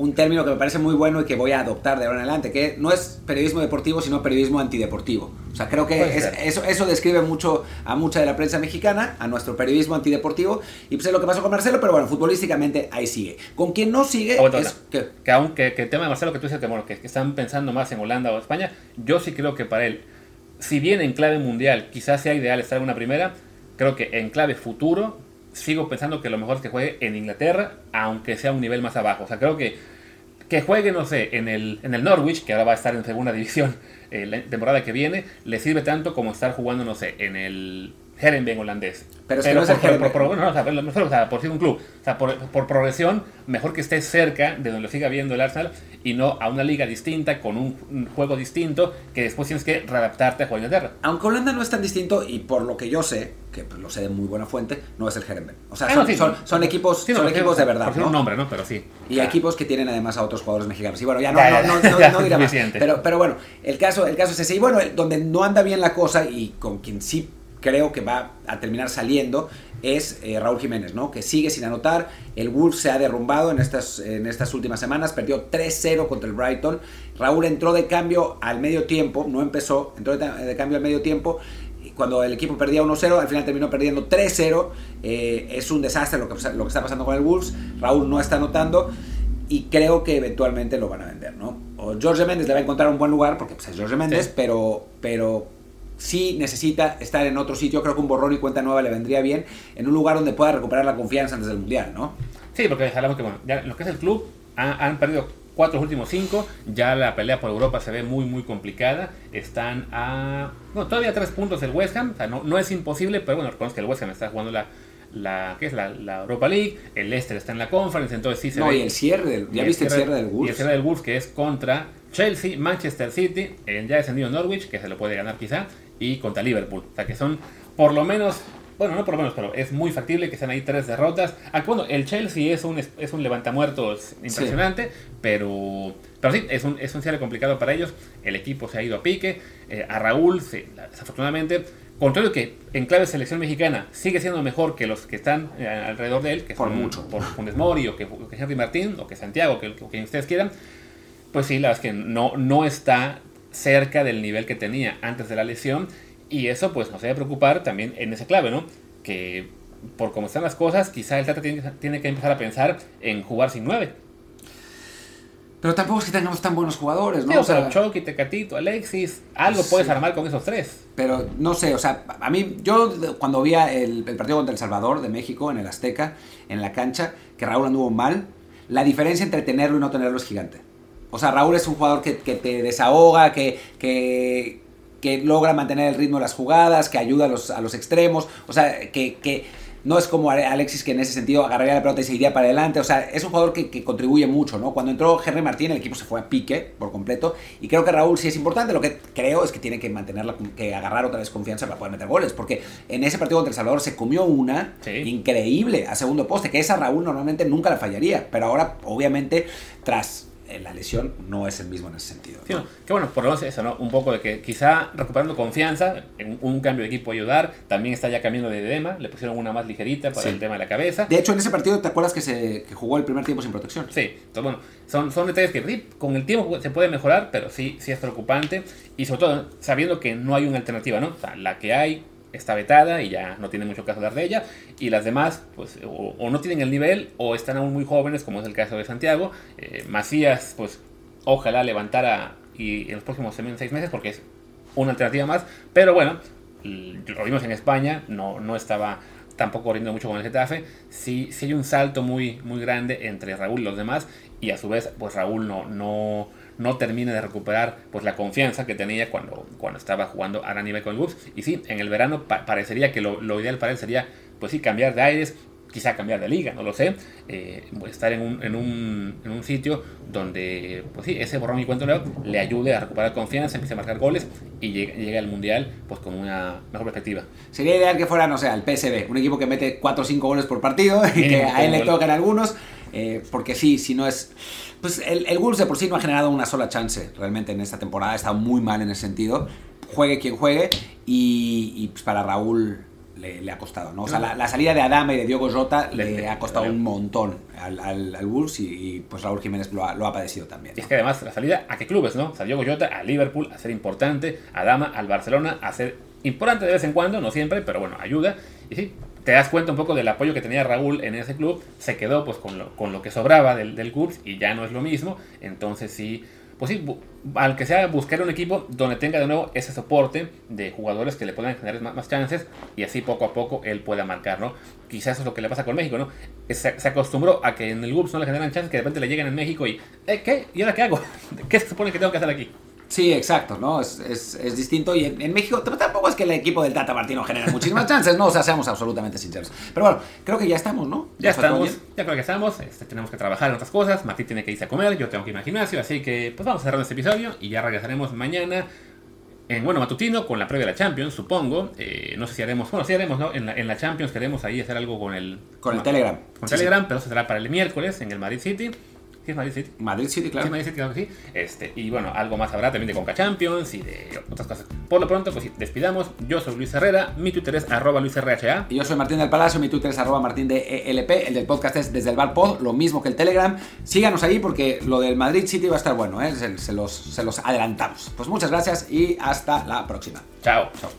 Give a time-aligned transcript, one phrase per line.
[0.00, 2.24] un término que me parece muy bueno y que voy a adoptar de ahora en
[2.24, 5.30] adelante, que no es periodismo deportivo, sino periodismo antideportivo.
[5.52, 9.28] O sea, creo que eso, eso describe mucho a mucha de la prensa mexicana, a
[9.28, 13.06] nuestro periodismo antideportivo, y pues es lo que pasó con Marcelo, pero bueno, futbolísticamente ahí
[13.06, 13.36] sigue.
[13.54, 14.74] Con quien no sigue ah, es...
[14.90, 17.34] Que, que aunque que el tema de Marcelo que tú dices que, bueno, que, están
[17.34, 20.00] pensando más en Holanda o España, yo sí creo que para él,
[20.60, 23.34] si bien en clave mundial quizás sea ideal estar en una primera,
[23.76, 25.18] creo que en clave futuro
[25.52, 28.96] sigo pensando que lo mejor es que juegue en Inglaterra, aunque sea un nivel más
[28.96, 29.24] abajo.
[29.24, 29.89] O sea, creo que
[30.50, 33.04] que juegue, no sé, en el, en el Norwich, que ahora va a estar en
[33.04, 33.76] segunda división
[34.10, 37.94] eh, la temporada que viene, le sirve tanto como estar jugando, no sé, en el
[38.20, 39.06] Herenveen holandés.
[39.26, 42.04] Pero, es que no es por, por, bueno, o sea, por ser un club, o
[42.04, 45.70] sea, por, por, progresión, mejor que esté cerca de donde lo siga viendo el Arsenal
[46.02, 50.42] y no a una liga distinta, con un, juego distinto, que después tienes que readaptarte
[50.42, 50.92] a jugar Inglaterra.
[51.02, 54.00] Aunque Holanda no es tan distinto, y por lo que yo sé, que lo sé
[54.00, 55.56] de muy buena fuente, no es el Herenveen.
[55.70, 57.86] O sea, ah, son, son, equipos, son equipos de verdad.
[57.86, 58.06] Por ¿no?
[58.06, 58.48] un nombre, ¿no?
[58.48, 58.84] Pero sí.
[59.08, 61.00] Y equipos que tienen además a otros jugadores mexicanos.
[61.00, 62.52] Y bueno, ya no, no, no, no, dirá más.
[62.72, 64.56] Pero, pero bueno, el caso, el caso es ese.
[64.56, 67.28] Y bueno, donde no anda bien la cosa y con quien sí
[67.60, 69.48] creo que va a terminar saliendo
[69.82, 71.10] es eh, Raúl Jiménez, ¿no?
[71.10, 72.08] Que sigue sin anotar.
[72.36, 76.34] El Wolves se ha derrumbado en estas, en estas últimas semanas, perdió 3-0 contra el
[76.34, 76.80] Brighton.
[77.18, 81.38] Raúl entró de cambio al medio tiempo, no empezó, entró de, cambio al medio tiempo.
[81.96, 84.68] Cuando el equipo perdía 1-0, al final terminó perdiendo 3-0.
[85.02, 87.54] Eh, es un desastre lo que, lo que está pasando con el Wolves.
[87.80, 88.90] Raúl no está anotando
[89.48, 91.58] y creo que eventualmente lo van a vender, ¿no?
[91.76, 94.32] O Jorge Méndez le va a encontrar un buen lugar, porque pues, es Jorge Méndez,
[94.34, 95.48] pero, pero
[96.00, 97.82] si necesita estar en otro sitio.
[97.82, 99.44] Creo que un borrón y cuenta nueva le vendría bien
[99.76, 102.14] en un lugar donde pueda recuperar la confianza antes del mundial, ¿no?
[102.54, 106.08] Sí, porque hablamos que, bueno, ya lo que es el club han, perdido cuatro últimos
[106.08, 106.46] cinco.
[106.66, 109.10] Ya la pelea por Europa se ve muy, muy complicada.
[109.32, 110.52] Están a.
[110.72, 112.12] Bueno, todavía tres puntos del West Ham.
[112.14, 114.50] O sea, no, no es imposible, pero bueno, reconozco que el West Ham está jugando
[114.52, 114.66] la,
[115.12, 115.72] la, ¿qué es?
[115.74, 118.78] La, la Europa League, el Leicester está en la Conference, entonces sí se No, ve.
[118.78, 120.56] y el cierre, del, ¿ya viste el cierre del Y el Wolves?
[120.56, 124.88] cierre del Wolves que es contra Chelsea, Manchester City, el ya descendido Norwich, que se
[124.88, 125.66] lo puede ganar quizá,
[126.00, 126.82] y contra Liverpool.
[126.90, 127.38] O sea que son
[127.76, 128.40] por lo menos,
[128.78, 131.36] bueno, no por lo menos, pero es muy factible que sean ahí tres derrotas.
[131.52, 134.90] Aunque bueno, el Chelsea es un, es un levantamuertos impresionante,
[135.20, 137.92] pero, pero sí, es un, es un cierre complicado para ellos.
[138.24, 139.40] El equipo se ha ido a pique.
[139.68, 141.64] eh, a Raúl, se- desafortunadamente,
[141.98, 146.22] contrario que en clave selección mexicana sigue siendo mejor que los que están eh, alrededor
[146.22, 147.06] de él, que Por son mucho.
[147.08, 150.02] por Funes Mori o que, o que Henry Martín o que Santiago, que, o que
[150.02, 150.50] ustedes quieran,
[151.32, 153.20] pues sí, la verdad es que no, no está
[153.52, 155.88] cerca del nivel que tenía antes de la lesión
[156.28, 158.64] y eso pues nos debe preocupar también en esa clave, ¿no?
[159.02, 159.48] Que
[159.96, 163.22] por cómo están las cosas, quizá el Tata tiene, tiene que empezar a pensar en
[163.22, 163.94] jugar sin nueve.
[165.60, 167.32] Pero tampoco es que tengamos tan buenos jugadores, ¿no?
[167.32, 169.68] Sí, O o sea, Chucky, Tecatito, Alexis, algo Sí.
[169.70, 170.86] puedes armar con esos tres.
[170.94, 174.58] Pero no sé, o sea, a mí, yo cuando vi el, el partido contra El
[174.58, 176.14] Salvador de México en el Azteca,
[176.48, 178.26] en la cancha, que Raúl anduvo mal,
[178.68, 180.62] la diferencia entre tenerlo y no tenerlo es gigante.
[181.10, 184.60] O sea, Raúl es un jugador que, que te desahoga, que, que,
[185.00, 188.28] que logra mantener el ritmo de las jugadas, que ayuda a los, a los extremos,
[188.46, 189.44] o sea, que, que
[189.82, 192.34] no es como Ale- Alexis que en ese sentido agarraría la pelota y se iría
[192.34, 194.74] para adelante, o sea, es un jugador que, que contribuye mucho, ¿no?
[194.74, 197.34] Cuando entró Henry Martín el equipo se fue a pique por completo.
[197.62, 200.36] Y creo que Raúl sí es importante, lo que creo es que tiene que mantenerla,
[200.54, 203.54] que agarrar otra vez confianza para poder meter goles, porque en ese partido contra El
[203.56, 204.90] Salvador se comió una Sí.
[204.90, 209.46] increíble a segundo poste, que esa Raúl normalmente nunca la fallaría, pero ahora obviamente
[209.82, 210.26] tras
[210.58, 212.40] la lesión no es el mismo en ese sentido.
[212.46, 212.64] Sí, ¿no?
[212.84, 213.76] que bueno, por lo menos eso, ¿no?
[213.76, 218.08] Un poco de que quizá recuperando confianza, en un cambio de equipo ayudar, también está
[218.08, 220.28] ya cambiando de edema, le pusieron una más ligerita para Sí.
[220.30, 221.06] el tema de la cabeza.
[221.08, 223.52] De hecho, en ese partido, ¿te acuerdas que se que jugó el primer tiempo sin
[223.52, 223.86] protección?
[223.90, 227.76] Sí, entonces bueno, son, son detalles que con el tiempo se puede mejorar, pero sí,
[227.80, 228.62] sí es preocupante.
[228.96, 231.08] Y sobre todo sabiendo que no hay una alternativa, ¿no?
[231.08, 234.24] O sea, la que hay está vetada y ya no tiene mucho caso hablar de
[234.24, 234.44] ella.
[234.78, 238.40] Y las demás, pues, o, no tienen el nivel o están aún muy jóvenes, como
[238.40, 239.32] es el caso de Santiago.
[239.58, 240.80] Eh, Macías, pues,
[241.24, 244.22] ojalá levantara y en los próximos seis meses, porque es
[244.76, 245.46] una alternativa más.
[245.72, 246.20] Pero bueno,
[246.62, 249.00] lo vimos en España, no, no estaba
[249.36, 250.64] tampoco corriendo mucho con el Getafe.
[250.90, 254.06] Sí hay un salto muy, muy grande entre Raúl y los demás.
[254.40, 256.28] Y a su vez, pues Raúl no, no,
[256.60, 260.64] no termina de recuperar pues, la confianza que tenía cuando, cuando estaba jugando a gran
[260.66, 261.16] nivel con el Wolves.
[261.34, 264.06] Y sí, en el verano pa- parecería que lo, lo ideal para él sería,
[264.38, 265.34] pues sí, cambiar de aires,
[265.72, 266.94] quizá cambiar de liga, no lo sé.
[267.28, 269.82] eh, estar en un, en, un, en un sitio
[270.12, 273.76] donde, pues sí, ese borrón y cuento nuevo le ayude a recuperar confianza, empiece a
[273.76, 274.26] marcar goles
[274.60, 277.22] y llegue, llegue al Mundial pues con una mejor perspectiva.
[277.52, 280.26] Sería ideal que fuera, no sé, el PSV, un equipo que mete 4 o 5
[280.26, 282.56] goles por partido y que a él le tocan algunos,
[282.92, 284.32] eh, porque sí, si no es...
[284.80, 287.60] Pues el, el Wolves de por sí no ha generado una sola chance realmente en
[287.60, 289.46] esta temporada, está muy mal en ese sentido,
[289.94, 290.70] juegue quien juegue
[291.06, 292.84] y, y, pues para Raúl
[293.16, 294.04] le, le ha costado, ¿no?
[294.04, 296.70] O sea, la, la salida de Adama y de Diogo Jota le, ha costado le-
[296.70, 298.66] un montón al, al, al Wolves y,
[298.96, 300.74] y, pues Raúl Jiménez lo ha, lo ha padecido también.
[300.76, 302.34] Y es que además la salida a qué clubes, ¿no?
[302.34, 306.72] Salió Goyota a Liverpool a ser importante, a Dama al Barcelona a ser importante de
[306.72, 308.36] vez en cuando, no siempre, pero bueno, ayuda.
[308.70, 308.92] Y sí,
[309.24, 312.24] te das cuenta un poco del apoyo que tenía Raúl en ese club, se quedó
[312.24, 313.92] pues con lo, con lo que sobraba del, del
[314.24, 315.18] y ya no es lo mismo.
[315.40, 316.24] Entonces sí,
[316.58, 316.84] pues sí,
[317.34, 321.24] al que sea buscar un equipo donde tenga de nuevo ese soporte de jugadores que
[321.24, 322.46] le puedan generar más, más chances
[322.76, 324.54] y así poco a poco él pueda marcar, ¿no?
[324.88, 326.08] Quizás eso es lo que le pasa con México, ¿no?
[326.48, 329.00] Se, se acostumbró a que en el Wolves no le generan chances, que de repente
[329.00, 330.46] le llegan en México y, ¿eh, ¿qué?
[330.54, 331.00] ¿Y ahora qué hago?
[331.48, 332.50] ¿Qué se supone que tengo que hacer aquí?
[332.90, 333.80] Sí, exacto, ¿no?
[333.80, 334.96] Es, es, es distinto.
[334.96, 338.18] Y en, en México tampoco es que el equipo del Tata Martino genere muchísimas chances,
[338.18, 338.26] ¿no?
[338.26, 339.52] O sea, seamos absolutamente sinceros.
[339.72, 341.08] Pero bueno, creo que ya estamos, ¿no?
[341.18, 344.44] Ya estamos, ya creo que estamos, este, tenemos que trabajar en otras cosas, Martín tiene
[344.44, 346.64] que irse a comer, yo tengo que irme al gimnasio, así que pues vamos a
[346.64, 348.66] cerrar este episodio y ya regresaremos mañana
[349.48, 351.70] en bueno matutino con la previa de la Champions, supongo.
[351.78, 353.32] Eh, no sé si haremos, bueno, sí haremos, ¿no?
[353.32, 356.18] En la, en la Champions queremos ahí hacer algo con el Con el Telegram.
[356.38, 358.70] Con Sí, Telegram, pero eso será para el miércoles en el Madrid City.
[359.30, 359.70] ¿Sí es Madrid City?
[359.78, 360.46] Madrid City, claro.
[360.46, 361.08] Sí, Madrid City, claro que sí.
[361.34, 364.66] Este, y bueno, algo más habrá también de Conca Champions y de otras cosas.
[364.88, 366.10] Por lo pronto, pues sí, despidamos.
[366.28, 368.66] Yo soy Luis Herrera, mi Twitter es arroba luisrha.
[368.68, 371.46] Y yo soy Martín del Palacio, mi Twitter es arroba martín de ELP, el del
[371.46, 373.56] podcast es desde el bar pod, lo mismo que el Telegram.
[373.84, 376.32] Síganos ahí porque lo del Madrid City va a estar bueno, ¿eh?
[376.34, 378.12] se, se los, se los adelantamos.
[378.16, 380.22] Pues muchas gracias y hasta la próxima.
[380.42, 380.70] Chao.
[380.80, 380.90] Chao.